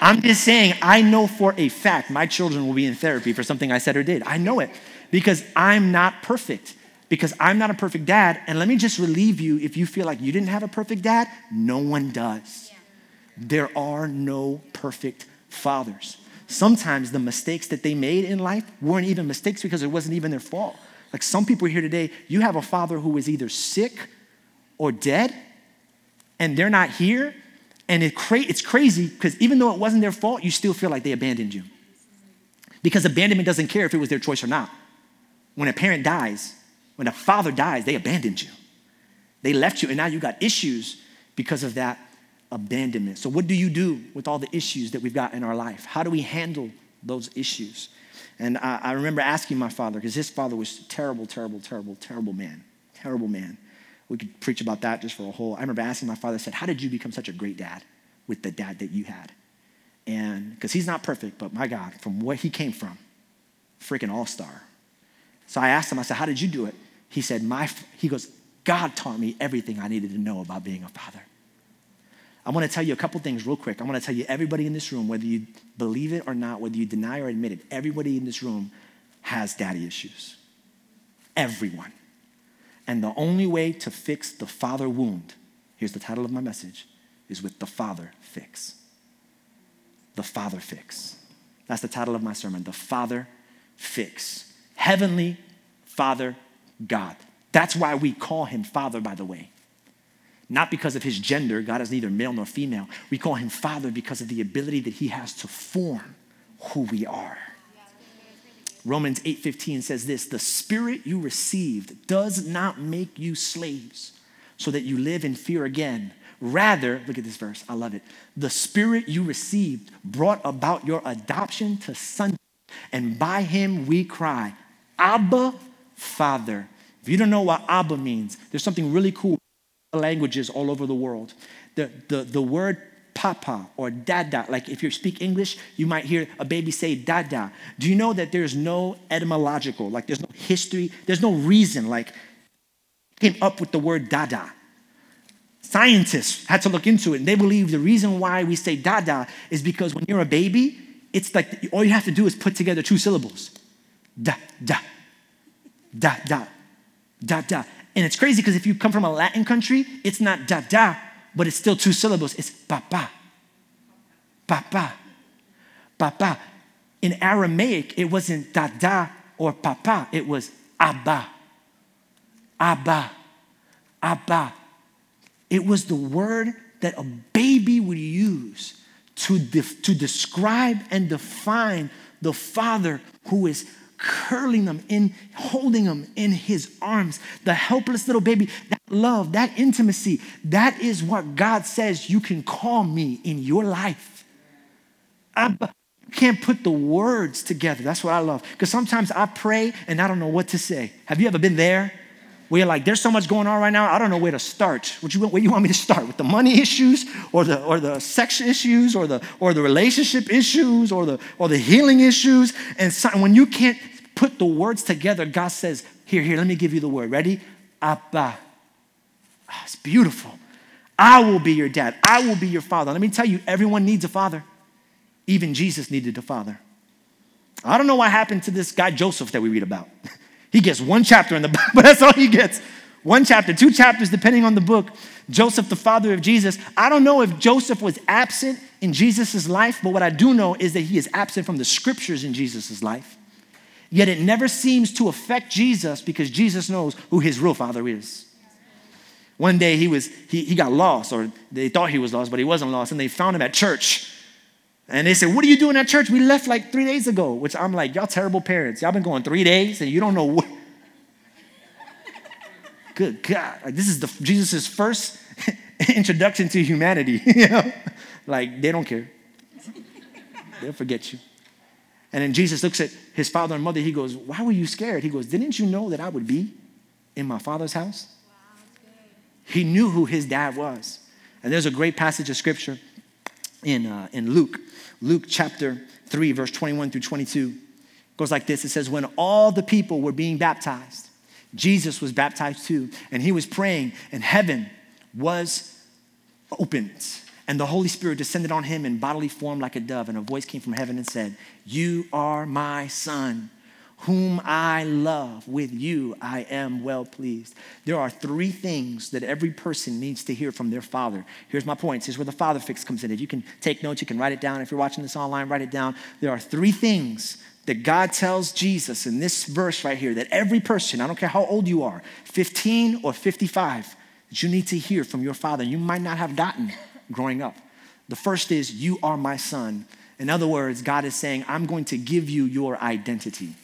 I'm 0.00 0.22
just 0.22 0.42
saying, 0.44 0.74
I 0.80 1.02
know 1.02 1.26
for 1.26 1.54
a 1.58 1.68
fact 1.68 2.10
my 2.10 2.24
children 2.24 2.66
will 2.66 2.72
be 2.72 2.86
in 2.86 2.94
therapy 2.94 3.34
for 3.34 3.42
something 3.42 3.70
I 3.70 3.78
said 3.78 3.98
or 3.98 4.02
did. 4.02 4.22
I 4.22 4.38
know 4.38 4.60
it 4.60 4.70
because 5.10 5.44
I'm 5.54 5.92
not 5.92 6.22
perfect 6.22 6.74
because 7.10 7.34
I'm 7.38 7.58
not 7.58 7.70
a 7.70 7.74
perfect 7.74 8.06
dad. 8.06 8.40
And 8.46 8.58
let 8.58 8.66
me 8.66 8.76
just 8.76 8.98
relieve 8.98 9.42
you 9.42 9.58
if 9.58 9.76
you 9.76 9.84
feel 9.84 10.06
like 10.06 10.22
you 10.22 10.32
didn't 10.32 10.48
have 10.48 10.62
a 10.62 10.68
perfect 10.68 11.02
dad, 11.02 11.28
no 11.52 11.78
one 11.78 12.12
does. 12.12 12.70
Yeah. 12.70 12.78
There 13.36 13.78
are 13.78 14.08
no 14.08 14.62
perfect 14.72 15.26
fathers. 15.50 16.16
Sometimes 16.50 17.12
the 17.12 17.20
mistakes 17.20 17.68
that 17.68 17.84
they 17.84 17.94
made 17.94 18.24
in 18.24 18.40
life 18.40 18.64
weren't 18.82 19.06
even 19.06 19.28
mistakes 19.28 19.62
because 19.62 19.84
it 19.84 19.86
wasn't 19.86 20.16
even 20.16 20.32
their 20.32 20.40
fault. 20.40 20.76
Like 21.12 21.22
some 21.22 21.46
people 21.46 21.68
here 21.68 21.80
today, 21.80 22.10
you 22.26 22.40
have 22.40 22.56
a 22.56 22.62
father 22.62 22.98
who 22.98 23.16
is 23.16 23.28
either 23.28 23.48
sick 23.48 24.08
or 24.76 24.90
dead, 24.90 25.32
and 26.40 26.56
they're 26.56 26.68
not 26.68 26.90
here. 26.90 27.36
And 27.88 28.02
it 28.02 28.16
cra- 28.16 28.40
it's 28.40 28.62
crazy 28.62 29.06
because 29.06 29.40
even 29.40 29.60
though 29.60 29.72
it 29.72 29.78
wasn't 29.78 30.02
their 30.02 30.10
fault, 30.10 30.42
you 30.42 30.50
still 30.50 30.74
feel 30.74 30.90
like 30.90 31.04
they 31.04 31.12
abandoned 31.12 31.54
you. 31.54 31.62
Because 32.82 33.04
abandonment 33.04 33.46
doesn't 33.46 33.68
care 33.68 33.86
if 33.86 33.94
it 33.94 33.98
was 33.98 34.08
their 34.08 34.18
choice 34.18 34.42
or 34.42 34.48
not. 34.48 34.70
When 35.54 35.68
a 35.68 35.72
parent 35.72 36.02
dies, 36.02 36.56
when 36.96 37.06
a 37.06 37.12
father 37.12 37.52
dies, 37.52 37.84
they 37.84 37.94
abandoned 37.94 38.42
you. 38.42 38.50
They 39.42 39.52
left 39.52 39.82
you, 39.82 39.88
and 39.88 39.96
now 39.96 40.06
you 40.06 40.18
got 40.18 40.42
issues 40.42 41.00
because 41.36 41.62
of 41.62 41.74
that 41.74 42.09
abandonment. 42.52 43.18
So, 43.18 43.28
what 43.28 43.46
do 43.46 43.54
you 43.54 43.70
do 43.70 44.02
with 44.14 44.28
all 44.28 44.38
the 44.38 44.48
issues 44.52 44.90
that 44.92 45.02
we've 45.02 45.14
got 45.14 45.34
in 45.34 45.44
our 45.44 45.54
life? 45.54 45.84
How 45.84 46.02
do 46.02 46.10
we 46.10 46.22
handle 46.22 46.70
those 47.02 47.30
issues? 47.36 47.88
And 48.38 48.56
I, 48.58 48.80
I 48.82 48.92
remember 48.92 49.20
asking 49.20 49.58
my 49.58 49.68
father, 49.68 49.98
because 49.98 50.14
his 50.14 50.30
father 50.30 50.56
was 50.56 50.80
terrible, 50.88 51.26
terrible, 51.26 51.60
terrible, 51.60 51.96
terrible 51.96 52.32
man. 52.32 52.64
Terrible 52.94 53.28
man. 53.28 53.58
We 54.08 54.16
could 54.16 54.40
preach 54.40 54.60
about 54.60 54.80
that 54.80 55.02
just 55.02 55.14
for 55.14 55.28
a 55.28 55.30
whole. 55.30 55.56
I 55.56 55.60
remember 55.60 55.82
asking 55.82 56.08
my 56.08 56.14
father, 56.14 56.34
I 56.34 56.38
said, 56.38 56.54
How 56.54 56.66
did 56.66 56.82
you 56.82 56.90
become 56.90 57.12
such 57.12 57.28
a 57.28 57.32
great 57.32 57.56
dad 57.56 57.84
with 58.26 58.42
the 58.42 58.50
dad 58.50 58.78
that 58.80 58.90
you 58.90 59.04
had? 59.04 59.32
And 60.06 60.54
because 60.54 60.72
he's 60.72 60.86
not 60.86 61.02
perfect, 61.02 61.38
but 61.38 61.52
my 61.52 61.66
God, 61.66 61.94
from 62.00 62.20
where 62.20 62.36
he 62.36 62.50
came 62.50 62.72
from, 62.72 62.98
freaking 63.80 64.10
all 64.10 64.26
star. 64.26 64.62
So 65.46 65.60
I 65.60 65.68
asked 65.68 65.92
him, 65.92 65.98
I 65.98 66.02
said, 66.02 66.16
How 66.16 66.26
did 66.26 66.40
you 66.40 66.48
do 66.48 66.66
it? 66.66 66.74
He 67.08 67.20
said, 67.20 67.42
My, 67.42 67.68
he 67.98 68.08
goes, 68.08 68.28
God 68.64 68.96
taught 68.96 69.18
me 69.18 69.36
everything 69.40 69.78
I 69.78 69.88
needed 69.88 70.10
to 70.10 70.18
know 70.18 70.40
about 70.40 70.64
being 70.64 70.82
a 70.82 70.88
father. 70.88 71.20
I 72.44 72.50
want 72.50 72.66
to 72.66 72.72
tell 72.72 72.82
you 72.82 72.92
a 72.92 72.96
couple 72.96 73.20
things 73.20 73.46
real 73.46 73.56
quick. 73.56 73.80
I 73.80 73.84
want 73.84 74.00
to 74.00 74.04
tell 74.04 74.14
you 74.14 74.24
everybody 74.28 74.66
in 74.66 74.72
this 74.72 74.92
room, 74.92 75.08
whether 75.08 75.24
you 75.24 75.46
believe 75.76 76.12
it 76.12 76.24
or 76.26 76.34
not, 76.34 76.60
whether 76.60 76.76
you 76.76 76.86
deny 76.86 77.20
or 77.20 77.28
admit 77.28 77.52
it, 77.52 77.60
everybody 77.70 78.16
in 78.16 78.24
this 78.24 78.42
room 78.42 78.70
has 79.22 79.54
daddy 79.54 79.86
issues. 79.86 80.36
Everyone. 81.36 81.92
And 82.86 83.04
the 83.04 83.12
only 83.16 83.46
way 83.46 83.72
to 83.72 83.90
fix 83.90 84.32
the 84.32 84.46
father 84.46 84.88
wound, 84.88 85.34
here's 85.76 85.92
the 85.92 86.00
title 86.00 86.24
of 86.24 86.32
my 86.32 86.40
message, 86.40 86.88
is 87.28 87.42
with 87.42 87.58
the 87.58 87.66
father 87.66 88.12
fix. 88.20 88.74
The 90.16 90.22
father 90.22 90.60
fix. 90.60 91.16
That's 91.68 91.82
the 91.82 91.88
title 91.88 92.14
of 92.14 92.22
my 92.22 92.32
sermon, 92.32 92.64
The 92.64 92.72
Father 92.72 93.28
Fix. 93.76 94.52
Heavenly 94.74 95.36
Father 95.84 96.36
God. 96.84 97.14
That's 97.52 97.76
why 97.76 97.94
we 97.94 98.12
call 98.12 98.46
him 98.46 98.64
Father, 98.64 99.00
by 99.00 99.14
the 99.14 99.24
way 99.24 99.50
not 100.50 100.70
because 100.70 100.96
of 100.96 101.04
his 101.04 101.18
gender, 101.18 101.62
God 101.62 101.80
is 101.80 101.92
neither 101.92 102.10
male 102.10 102.32
nor 102.32 102.44
female. 102.44 102.88
We 103.08 103.18
call 103.18 103.36
him 103.36 103.48
Father 103.48 103.92
because 103.92 104.20
of 104.20 104.28
the 104.28 104.40
ability 104.40 104.80
that 104.80 104.94
he 104.94 105.08
has 105.08 105.32
to 105.34 105.48
form 105.48 106.16
who 106.58 106.80
we 106.80 107.06
are. 107.06 107.38
Romans 108.84 109.20
8:15 109.24 109.80
says 109.80 110.06
this, 110.06 110.26
"The 110.26 110.38
spirit 110.38 111.02
you 111.04 111.20
received 111.20 112.06
does 112.08 112.46
not 112.46 112.80
make 112.80 113.18
you 113.18 113.34
slaves 113.34 114.12
so 114.56 114.70
that 114.70 114.82
you 114.82 114.98
live 114.98 115.24
in 115.24 115.34
fear 115.36 115.64
again. 115.64 116.12
Rather, 116.40 117.02
look 117.06 117.18
at 117.18 117.24
this 117.24 117.36
verse, 117.36 117.62
I 117.68 117.74
love 117.74 117.94
it. 117.94 118.02
The 118.36 118.50
spirit 118.50 119.08
you 119.08 119.22
received 119.22 119.90
brought 120.02 120.40
about 120.44 120.86
your 120.86 121.02
adoption 121.04 121.76
to 121.78 121.94
sonship, 121.94 122.40
and 122.90 123.18
by 123.18 123.42
him 123.42 123.86
we 123.86 124.02
cry, 124.02 124.54
Abba, 124.98 125.54
Father." 125.94 126.68
If 127.02 127.08
you 127.08 127.16
don't 127.16 127.30
know 127.30 127.42
what 127.42 127.64
Abba 127.68 127.98
means, 127.98 128.36
there's 128.50 128.62
something 128.62 128.92
really 128.92 129.12
cool 129.12 129.38
languages 129.92 130.50
all 130.50 130.70
over 130.70 130.86
the 130.86 130.94
world. 130.94 131.34
The, 131.74 131.90
the, 132.08 132.22
the 132.22 132.42
word 132.42 132.80
papa 133.14 133.66
or 133.76 133.90
dada, 133.90 134.46
like 134.48 134.68
if 134.68 134.82
you 134.82 134.90
speak 134.90 135.20
English, 135.20 135.58
you 135.76 135.86
might 135.86 136.04
hear 136.04 136.28
a 136.38 136.44
baby 136.44 136.70
say 136.70 136.94
dada. 136.94 137.52
Do 137.78 137.88
you 137.88 137.96
know 137.96 138.12
that 138.12 138.32
there's 138.32 138.54
no 138.54 138.96
etymological, 139.10 139.90
like 139.90 140.06
there's 140.06 140.20
no 140.20 140.28
history, 140.32 140.92
there's 141.06 141.20
no 141.20 141.32
reason, 141.32 141.88
like 141.88 142.12
came 143.18 143.36
up 143.42 143.60
with 143.60 143.72
the 143.72 143.78
word 143.78 144.08
dada. 144.08 144.52
Scientists 145.60 146.46
had 146.46 146.62
to 146.62 146.68
look 146.68 146.86
into 146.86 147.14
it, 147.14 147.18
and 147.18 147.28
they 147.28 147.34
believe 147.34 147.70
the 147.70 147.78
reason 147.78 148.18
why 148.18 148.44
we 148.44 148.56
say 148.56 148.76
dada 148.76 149.26
is 149.50 149.62
because 149.62 149.94
when 149.94 150.04
you're 150.08 150.20
a 150.20 150.24
baby, 150.24 150.78
it's 151.12 151.34
like 151.34 151.68
all 151.72 151.84
you 151.84 151.90
have 151.92 152.04
to 152.04 152.10
do 152.10 152.26
is 152.26 152.34
put 152.34 152.56
together 152.56 152.82
two 152.82 152.98
syllables. 152.98 153.50
Da, 154.20 154.34
da, 154.64 154.78
da, 155.96 156.16
da, 156.26 156.46
da, 157.24 157.40
da. 157.42 157.64
And 157.94 158.04
it's 158.04 158.16
crazy 158.16 158.42
because 158.42 158.56
if 158.56 158.66
you 158.66 158.74
come 158.74 158.92
from 158.92 159.04
a 159.04 159.12
Latin 159.12 159.44
country, 159.44 159.84
it's 160.04 160.20
not 160.20 160.46
da 160.46 160.60
da, 160.60 160.96
but 161.34 161.46
it's 161.46 161.56
still 161.56 161.76
two 161.76 161.92
syllables. 161.92 162.34
It's 162.34 162.50
papa. 162.50 163.10
Papa. 164.46 164.92
Papa. 165.98 166.38
In 167.02 167.22
Aramaic, 167.22 167.98
it 167.98 168.04
wasn't 168.04 168.52
da 168.52 168.68
da 168.68 169.08
or 169.40 169.54
papa, 169.54 170.06
it 170.12 170.28
was 170.28 170.50
abba. 170.78 171.26
Abba. 172.60 173.10
Abba. 174.02 174.52
It 175.48 175.64
was 175.64 175.86
the 175.86 175.94
word 175.94 176.48
that 176.80 176.98
a 176.98 177.02
baby 177.02 177.80
would 177.80 177.98
use 177.98 178.82
to, 179.16 179.38
def- 179.38 179.80
to 179.82 179.94
describe 179.94 180.78
and 180.90 181.08
define 181.08 181.88
the 182.20 182.34
father 182.34 183.00
who 183.28 183.46
is 183.46 183.66
curling 184.00 184.64
them 184.64 184.82
in, 184.88 185.14
holding 185.34 185.84
them 185.84 186.06
in 186.16 186.32
his 186.32 186.76
arms. 186.80 187.20
The 187.44 187.54
helpless 187.54 188.08
little 188.08 188.22
baby, 188.22 188.48
that 188.70 188.80
love, 188.88 189.32
that 189.32 189.56
intimacy, 189.58 190.20
that 190.44 190.80
is 190.80 191.02
what 191.02 191.36
God 191.36 191.66
says 191.66 192.08
you 192.08 192.20
can 192.20 192.42
call 192.42 192.84
me 192.84 193.20
in 193.24 193.38
your 193.38 193.64
life. 193.64 194.24
I 195.36 195.56
can't 196.12 196.40
put 196.40 196.64
the 196.64 196.70
words 196.70 197.42
together. 197.42 197.82
That's 197.82 198.02
what 198.02 198.14
I 198.14 198.18
love. 198.18 198.42
Because 198.52 198.70
sometimes 198.70 199.10
I 199.10 199.26
pray 199.26 199.72
and 199.86 200.00
I 200.00 200.08
don't 200.08 200.18
know 200.18 200.28
what 200.28 200.48
to 200.48 200.58
say. 200.58 200.92
Have 201.06 201.20
you 201.20 201.28
ever 201.28 201.38
been 201.38 201.56
there? 201.56 201.92
Where 202.50 202.66
like, 202.66 202.84
there's 202.84 203.00
so 203.00 203.12
much 203.12 203.28
going 203.28 203.46
on 203.46 203.60
right 203.60 203.72
now, 203.72 203.92
I 203.92 203.98
don't 203.98 204.10
know 204.10 204.18
where 204.18 204.32
to 204.32 204.38
start. 204.40 204.96
What 205.00 205.14
you, 205.14 205.24
where 205.28 205.40
you 205.40 205.52
want 205.52 205.62
me 205.62 205.68
to 205.68 205.74
start? 205.74 206.04
With 206.04 206.16
the 206.16 206.24
money 206.24 206.60
issues 206.60 207.06
or 207.30 207.44
the, 207.44 207.62
or 207.64 207.78
the 207.78 208.00
sex 208.00 208.40
issues 208.40 208.96
or 208.96 209.06
the, 209.06 209.22
or 209.38 209.54
the 209.54 209.62
relationship 209.62 210.28
issues 210.28 210.90
or 210.90 211.06
the, 211.06 211.20
or 211.38 211.48
the 211.48 211.56
healing 211.56 212.00
issues? 212.00 212.52
And 212.76 212.92
so, 212.92 213.08
when 213.10 213.36
you 213.36 213.46
can't 213.46 213.78
put 214.16 214.40
the 214.40 214.46
words 214.46 214.82
together, 214.82 215.26
God 215.26 215.48
says, 215.48 215.84
Here, 216.04 216.22
here, 216.22 216.36
let 216.36 216.48
me 216.48 216.56
give 216.56 216.74
you 216.74 216.80
the 216.80 216.88
word. 216.88 217.12
Ready? 217.12 217.40
Abba. 217.80 218.36
Oh, 219.48 219.60
it's 219.62 219.76
beautiful. 219.76 220.36
I 220.98 221.22
will 221.22 221.38
be 221.38 221.52
your 221.52 221.68
dad. 221.68 221.94
I 222.02 222.26
will 222.26 222.36
be 222.36 222.48
your 222.48 222.62
father. 222.62 222.90
Let 222.90 223.00
me 223.00 223.10
tell 223.10 223.26
you, 223.26 223.38
everyone 223.46 223.84
needs 223.84 224.04
a 224.04 224.08
father. 224.08 224.42
Even 225.28 225.54
Jesus 225.54 225.88
needed 225.88 226.18
a 226.18 226.22
father. 226.22 226.58
I 227.62 227.78
don't 227.78 227.86
know 227.86 227.94
what 227.94 228.10
happened 228.10 228.42
to 228.44 228.50
this 228.50 228.72
guy 228.72 228.90
Joseph 228.90 229.30
that 229.30 229.40
we 229.40 229.50
read 229.50 229.62
about. 229.62 229.88
he 230.52 230.60
gets 230.60 230.80
one 230.80 231.04
chapter 231.04 231.36
in 231.36 231.42
the 231.42 231.48
Bible, 231.48 231.70
but 231.74 231.84
that's 231.84 232.02
all 232.02 232.12
he 232.12 232.28
gets. 232.28 232.60
One 233.02 233.24
chapter, 233.24 233.54
two 233.54 233.70
chapters, 233.70 234.10
depending 234.10 234.44
on 234.44 234.54
the 234.54 234.60
book. 234.60 234.88
Joseph, 235.30 235.68
the 235.68 235.76
father 235.76 236.12
of 236.12 236.20
Jesus. 236.20 236.58
I 236.76 236.88
don't 236.88 237.04
know 237.04 237.22
if 237.22 237.38
Joseph 237.38 237.80
was 237.80 237.98
absent 238.08 238.58
in 238.80 238.92
Jesus' 238.92 239.48
life, 239.48 239.80
but 239.82 239.92
what 239.92 240.02
I 240.02 240.10
do 240.10 240.34
know 240.34 240.54
is 240.54 240.74
that 240.74 240.80
he 240.80 240.98
is 240.98 241.08
absent 241.14 241.46
from 241.46 241.56
the 241.56 241.64
scriptures 241.64 242.24
in 242.24 242.34
Jesus' 242.34 242.82
life. 242.82 243.16
Yet 243.90 244.08
it 244.08 244.20
never 244.20 244.48
seems 244.48 244.92
to 244.94 245.08
affect 245.08 245.50
Jesus 245.50 246.00
because 246.02 246.30
Jesus 246.30 246.68
knows 246.68 246.94
who 247.10 247.20
his 247.20 247.40
real 247.40 247.54
father 247.54 247.86
is. 247.88 248.26
One 249.36 249.56
day 249.56 249.76
he 249.76 249.88
was 249.88 250.08
he, 250.28 250.44
he 250.44 250.54
got 250.54 250.70
lost, 250.70 251.12
or 251.12 251.32
they 251.50 251.70
thought 251.70 251.90
he 251.90 251.98
was 251.98 252.12
lost, 252.12 252.30
but 252.30 252.38
he 252.38 252.44
wasn't 252.44 252.72
lost, 252.72 252.92
and 252.92 253.00
they 253.00 253.08
found 253.08 253.34
him 253.34 253.42
at 253.42 253.54
church. 253.54 254.12
And 254.90 255.06
they 255.06 255.14
said, 255.14 255.34
What 255.34 255.44
are 255.44 255.48
you 255.48 255.56
doing 255.56 255.76
at 255.76 255.88
church? 255.88 256.10
We 256.10 256.20
left 256.20 256.48
like 256.48 256.72
three 256.72 256.84
days 256.84 257.06
ago. 257.06 257.32
Which 257.32 257.56
I'm 257.56 257.72
like, 257.72 257.94
y'all 257.94 258.06
terrible 258.06 258.40
parents. 258.40 258.82
Y'all 258.82 258.92
been 258.92 259.02
going 259.02 259.22
three 259.22 259.44
days 259.44 259.80
and 259.80 259.90
you 259.90 260.00
don't 260.00 260.14
know 260.14 260.24
what. 260.24 260.46
Good 262.94 263.22
God. 263.22 263.60
Like, 263.64 263.74
this 263.74 263.88
is 263.88 264.00
the 264.00 264.12
Jesus' 264.22 264.66
first 264.66 265.18
introduction 265.96 266.48
to 266.50 266.62
humanity. 266.62 267.22
you 267.24 267.48
know? 267.48 267.72
Like, 268.26 268.60
they 268.60 268.72
don't 268.72 268.84
care. 268.84 269.10
They'll 270.60 270.72
forget 270.72 271.12
you. 271.12 271.18
And 272.12 272.22
then 272.22 272.32
Jesus 272.32 272.64
looks 272.64 272.80
at 272.80 272.90
his 273.14 273.30
father 273.30 273.54
and 273.54 273.62
mother. 273.62 273.80
He 273.80 273.92
goes, 273.92 274.16
Why 274.16 274.42
were 274.42 274.52
you 274.52 274.66
scared? 274.66 275.04
He 275.04 275.08
goes, 275.08 275.26
Didn't 275.26 275.58
you 275.58 275.66
know 275.66 275.88
that 275.90 276.00
I 276.00 276.08
would 276.08 276.26
be 276.26 276.52
in 277.14 277.26
my 277.26 277.38
father's 277.38 277.72
house? 277.72 278.08
he 279.50 279.64
knew 279.64 279.90
who 279.90 280.04
his 280.04 280.26
dad 280.26 280.56
was. 280.56 281.00
And 281.42 281.52
there's 281.52 281.66
a 281.66 281.70
great 281.70 281.96
passage 281.96 282.30
of 282.30 282.36
scripture 282.36 282.78
in, 283.64 283.86
uh, 283.86 284.08
in 284.12 284.30
Luke, 284.32 284.58
Luke 285.00 285.24
chapter 285.28 285.80
3, 286.06 286.32
verse 286.32 286.50
21 286.50 286.90
through 286.90 287.00
22. 287.00 287.54
Goes 288.16 288.30
like 288.30 288.46
this 288.46 288.64
It 288.64 288.70
says, 288.70 288.90
When 288.90 289.06
all 289.16 289.52
the 289.52 289.62
people 289.62 290.00
were 290.00 290.12
being 290.12 290.38
baptized, 290.38 291.08
Jesus 291.54 292.00
was 292.00 292.12
baptized 292.12 292.66
too, 292.66 292.90
and 293.10 293.22
he 293.22 293.32
was 293.32 293.46
praying, 293.46 293.92
and 294.12 294.22
heaven 294.22 294.68
was 295.14 295.76
opened 296.58 297.20
and 297.50 297.58
the 297.58 297.66
Holy 297.66 297.88
Spirit 297.88 298.16
descended 298.16 298.52
on 298.52 298.62
him 298.62 298.86
in 298.86 298.98
bodily 298.98 299.26
form 299.26 299.58
like 299.58 299.74
a 299.74 299.80
dove, 299.80 300.08
and 300.08 300.16
a 300.16 300.20
voice 300.20 300.44
came 300.44 300.60
from 300.60 300.72
heaven 300.72 300.98
and 300.98 301.04
said, 301.04 301.36
You 301.66 302.06
are 302.12 302.46
my 302.46 302.86
son, 302.86 303.50
whom 304.00 304.40
I 304.44 304.84
love. 304.84 305.46
With 305.48 305.72
you 305.72 306.16
I 306.20 306.40
am 306.50 306.82
well 306.82 307.04
pleased. 307.04 307.54
There 307.84 307.98
are 307.98 308.10
three 308.10 308.50
things 308.50 309.10
that 309.10 309.22
every 309.22 309.50
person 309.50 310.00
needs 310.00 310.24
to 310.24 310.34
hear 310.34 310.52
from 310.52 310.70
their 310.70 310.82
father. 310.82 311.24
Here's 311.48 311.66
my 311.66 311.74
points. 311.74 312.06
Here's 312.06 312.18
where 312.18 312.24
the 312.24 312.32
father 312.32 312.60
fix 312.60 312.84
comes 312.84 313.04
in. 313.04 313.10
If 313.10 313.20
you 313.20 313.26
can 313.26 313.44
take 313.60 313.82
notes, 313.82 314.00
you 314.00 314.06
can 314.06 314.18
write 314.18 314.32
it 314.32 314.40
down. 314.40 314.60
If 314.60 314.70
you're 314.70 314.80
watching 314.80 315.02
this 315.02 315.16
online, 315.16 315.48
write 315.48 315.62
it 315.62 315.70
down. 315.70 315.94
There 316.20 316.30
are 316.30 316.38
three 316.38 316.72
things 316.72 317.38
that 317.66 317.82
God 317.82 318.12
tells 318.12 318.52
Jesus 318.52 319.06
in 319.06 319.20
this 319.20 319.44
verse 319.44 319.84
right 319.84 319.98
here 319.98 320.14
that 320.14 320.28
every 320.30 320.60
person, 320.60 321.00
I 321.00 321.06
don't 321.06 321.16
care 321.16 321.28
how 321.28 321.44
old 321.44 321.68
you 321.68 321.82
are, 321.82 322.02
15 322.24 323.00
or 323.04 323.12
55, 323.12 323.96
that 324.28 324.42
you 324.42 324.48
need 324.48 324.66
to 324.68 324.78
hear 324.78 325.04
from 325.04 325.22
your 325.22 325.34
father. 325.34 325.62
You 325.62 325.78
might 325.78 326.00
not 326.00 326.18
have 326.18 326.36
gotten 326.36 326.72
growing 327.12 327.42
up. 327.42 327.56
The 328.08 328.16
first 328.16 328.50
is, 328.50 328.72
You 328.72 328.98
are 329.02 329.16
my 329.16 329.36
son. 329.36 329.86
In 330.18 330.28
other 330.28 330.46
words, 330.46 330.82
God 330.82 331.04
is 331.04 331.14
saying, 331.14 331.44
I'm 331.48 331.66
going 331.66 331.84
to 331.86 331.96
give 331.96 332.28
you 332.28 332.44
your 332.44 332.76
identity. 332.82 333.54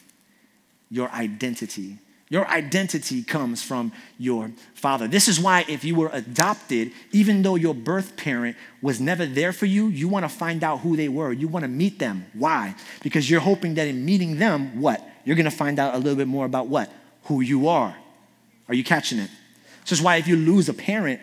Your 0.89 1.09
identity. 1.11 1.97
Your 2.29 2.45
identity 2.47 3.23
comes 3.23 3.63
from 3.63 3.93
your 4.17 4.51
father. 4.73 5.07
This 5.07 5.29
is 5.29 5.39
why, 5.39 5.63
if 5.69 5.85
you 5.85 5.95
were 5.95 6.09
adopted, 6.11 6.91
even 7.13 7.41
though 7.41 7.55
your 7.55 7.73
birth 7.73 8.17
parent 8.17 8.57
was 8.81 8.99
never 8.99 9.25
there 9.25 9.53
for 9.53 9.65
you, 9.65 9.87
you 9.87 10.09
want 10.09 10.25
to 10.25 10.29
find 10.29 10.61
out 10.61 10.81
who 10.81 10.97
they 10.97 11.07
were. 11.07 11.31
You 11.31 11.47
want 11.47 11.63
to 11.63 11.69
meet 11.69 11.99
them. 11.99 12.25
Why? 12.33 12.75
Because 13.01 13.29
you're 13.29 13.39
hoping 13.39 13.75
that 13.75 13.87
in 13.87 14.03
meeting 14.03 14.37
them, 14.39 14.81
what? 14.81 15.01
You're 15.23 15.37
going 15.37 15.45
to 15.45 15.51
find 15.51 15.79
out 15.79 15.95
a 15.95 15.97
little 15.97 16.17
bit 16.17 16.27
more 16.27 16.45
about 16.45 16.67
what? 16.67 16.91
Who 17.23 17.39
you 17.39 17.69
are. 17.69 17.95
Are 18.67 18.73
you 18.73 18.83
catching 18.83 19.19
it? 19.19 19.29
This 19.83 19.93
is 19.93 20.01
why, 20.01 20.17
if 20.17 20.27
you 20.27 20.35
lose 20.35 20.67
a 20.67 20.73
parent, 20.73 21.21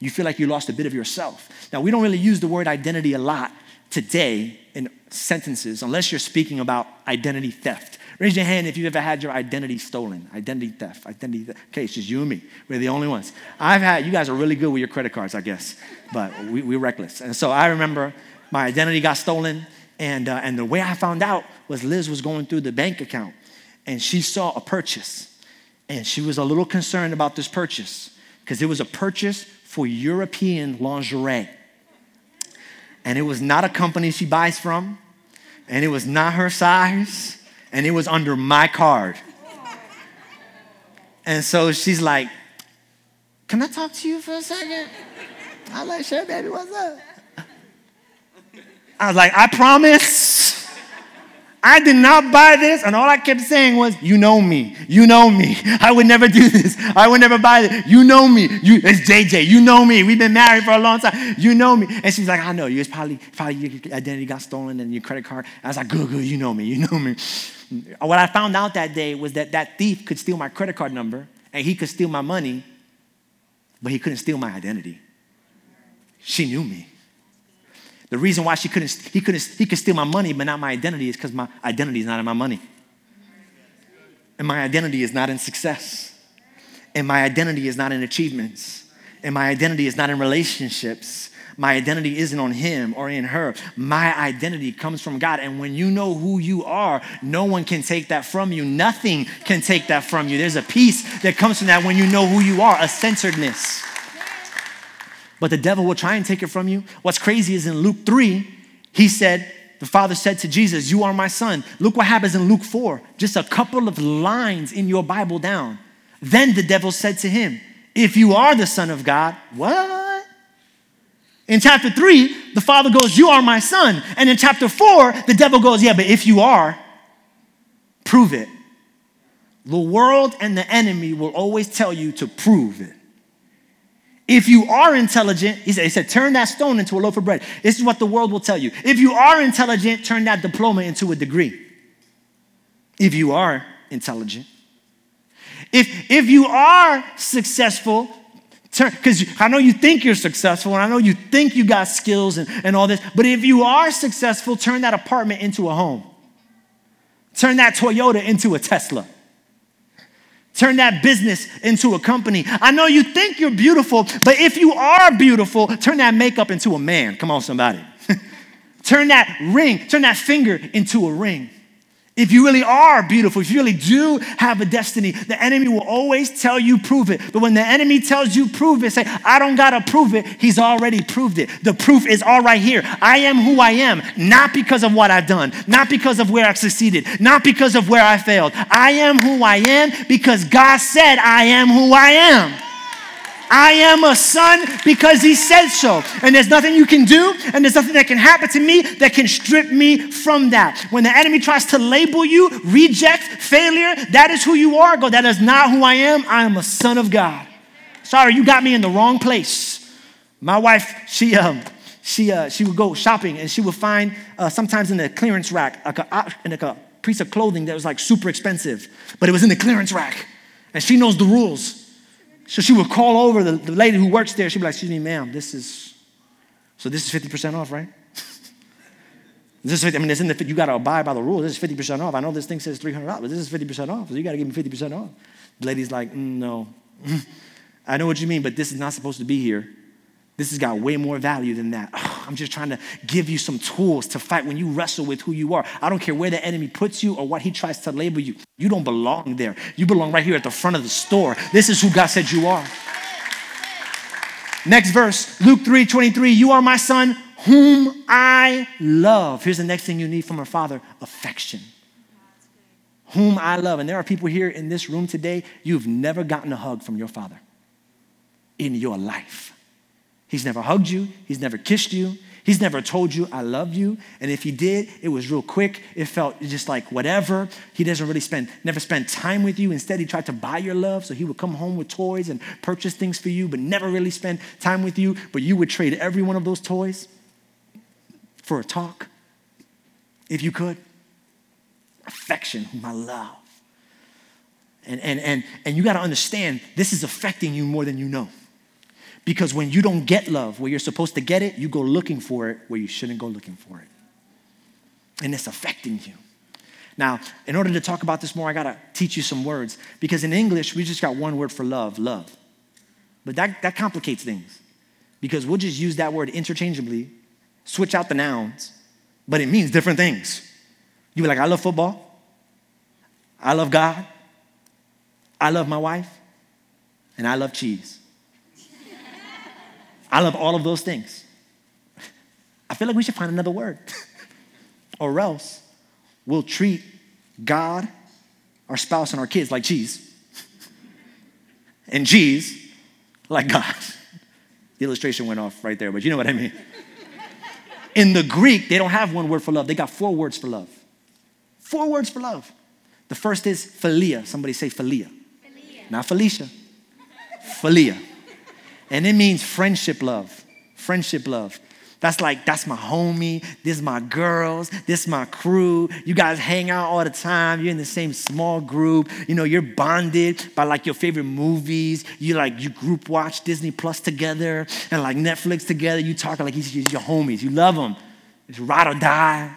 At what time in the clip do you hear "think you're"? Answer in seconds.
149.72-150.14, 163.02-163.50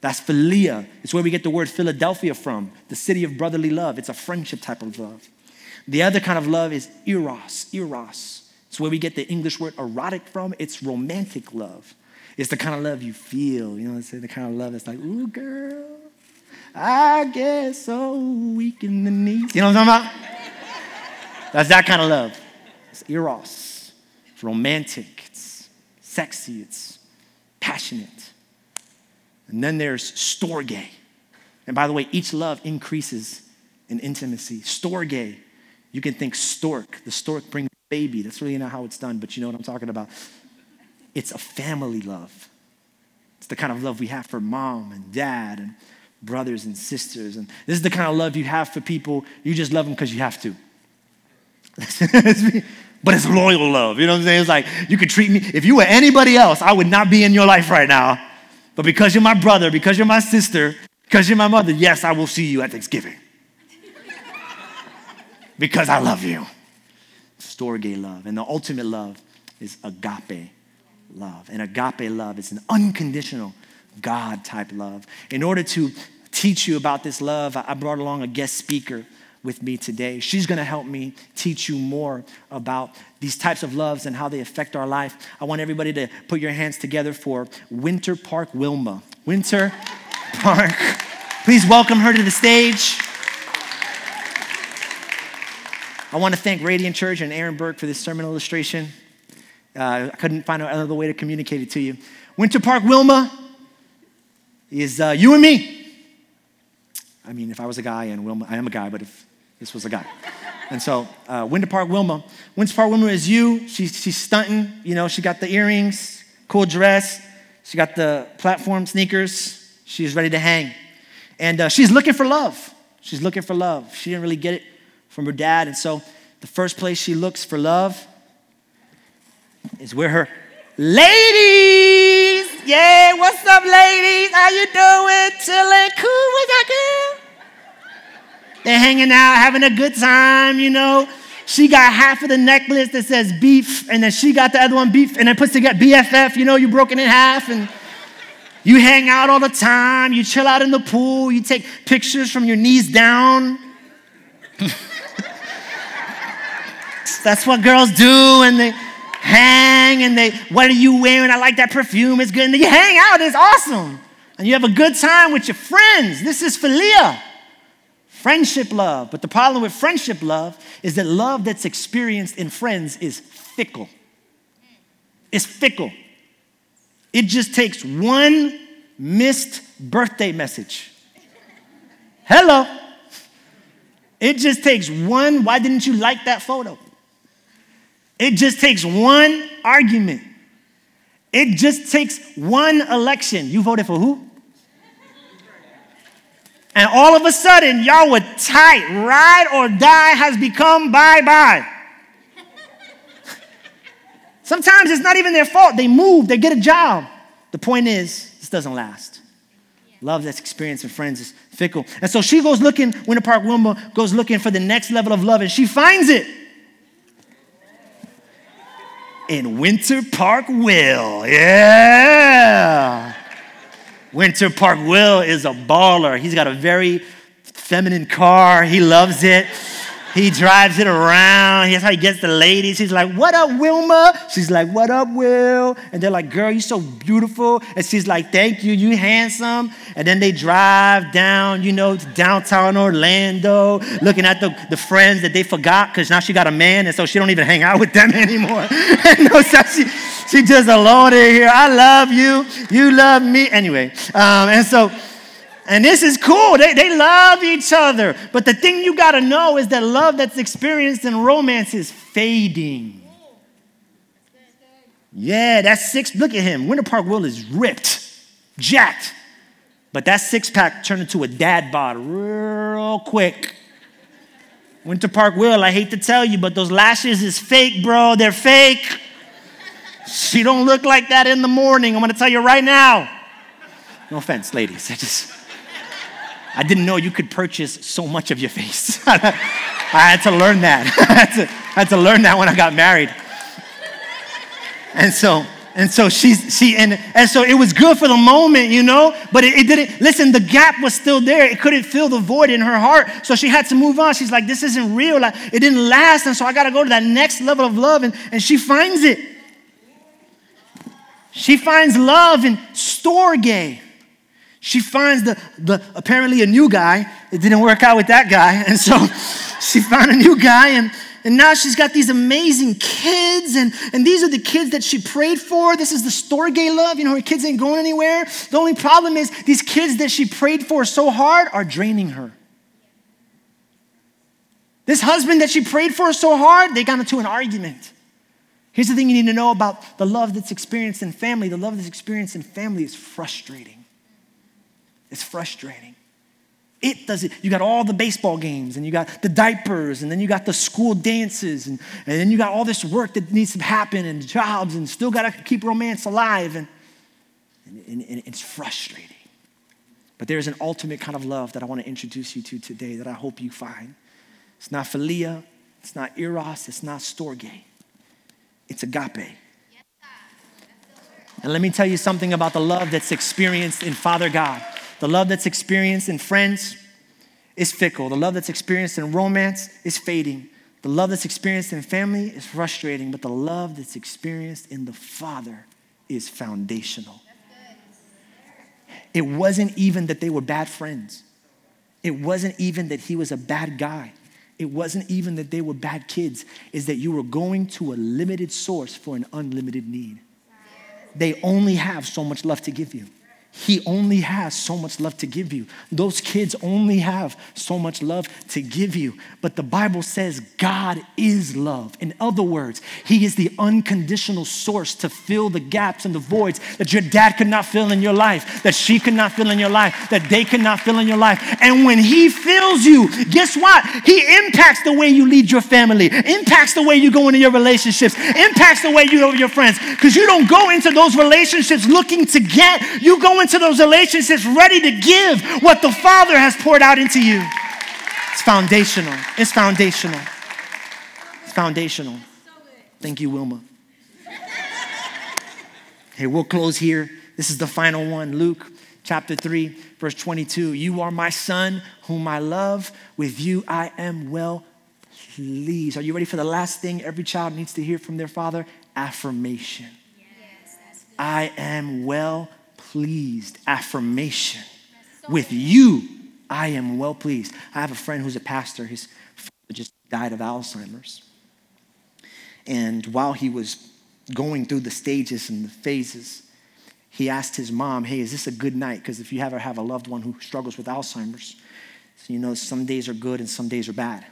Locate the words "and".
29.48-29.64, 31.66-31.74, 44.92-45.12, 45.58-45.74, 46.64-46.78, 47.36-47.48, 68.26-68.36, 71.50-71.62, 84.06-84.14, 97.20-97.32, 105.34-105.42, 108.06-108.24, 110.70-110.82, 121.38-121.60, 125.68-125.76, 143.90-144.02, 145.18-145.28, 147.50-147.68, 158.42-158.58, 160.02-160.16, 162.44-162.54, 164.38-164.46, 196.74-196.88, 212.02-212.10, 215.40-215.50, 235.92-236.02, 237.76-237.84, 239.94-240.06, 246.86-246.94, 248.70-249.32, 254.48-254.66, 255.66-255.84, 294.94-295.12, 295.74-295.90, 296.76-296.98, 297.14-297.30, 306.26-306.36, 308.02-308.14, 308.32-308.42, 318.68-318.78, 320.70-320.92, 321.24-321.36, 323.54-323.72, 323.92-324.06, 348.76-348.86, 350.02-350.10, 351.66-351.78, 352.06-352.18, 354.06-354.26, 354.74-354.88, 356.56-356.68, 357.66-358.04, 358.08-358.22, 371.42-371.52, 416.04-416.14, 421.60-421.84, 472.66-473.06, 475.50-475.64, 483.38-483.48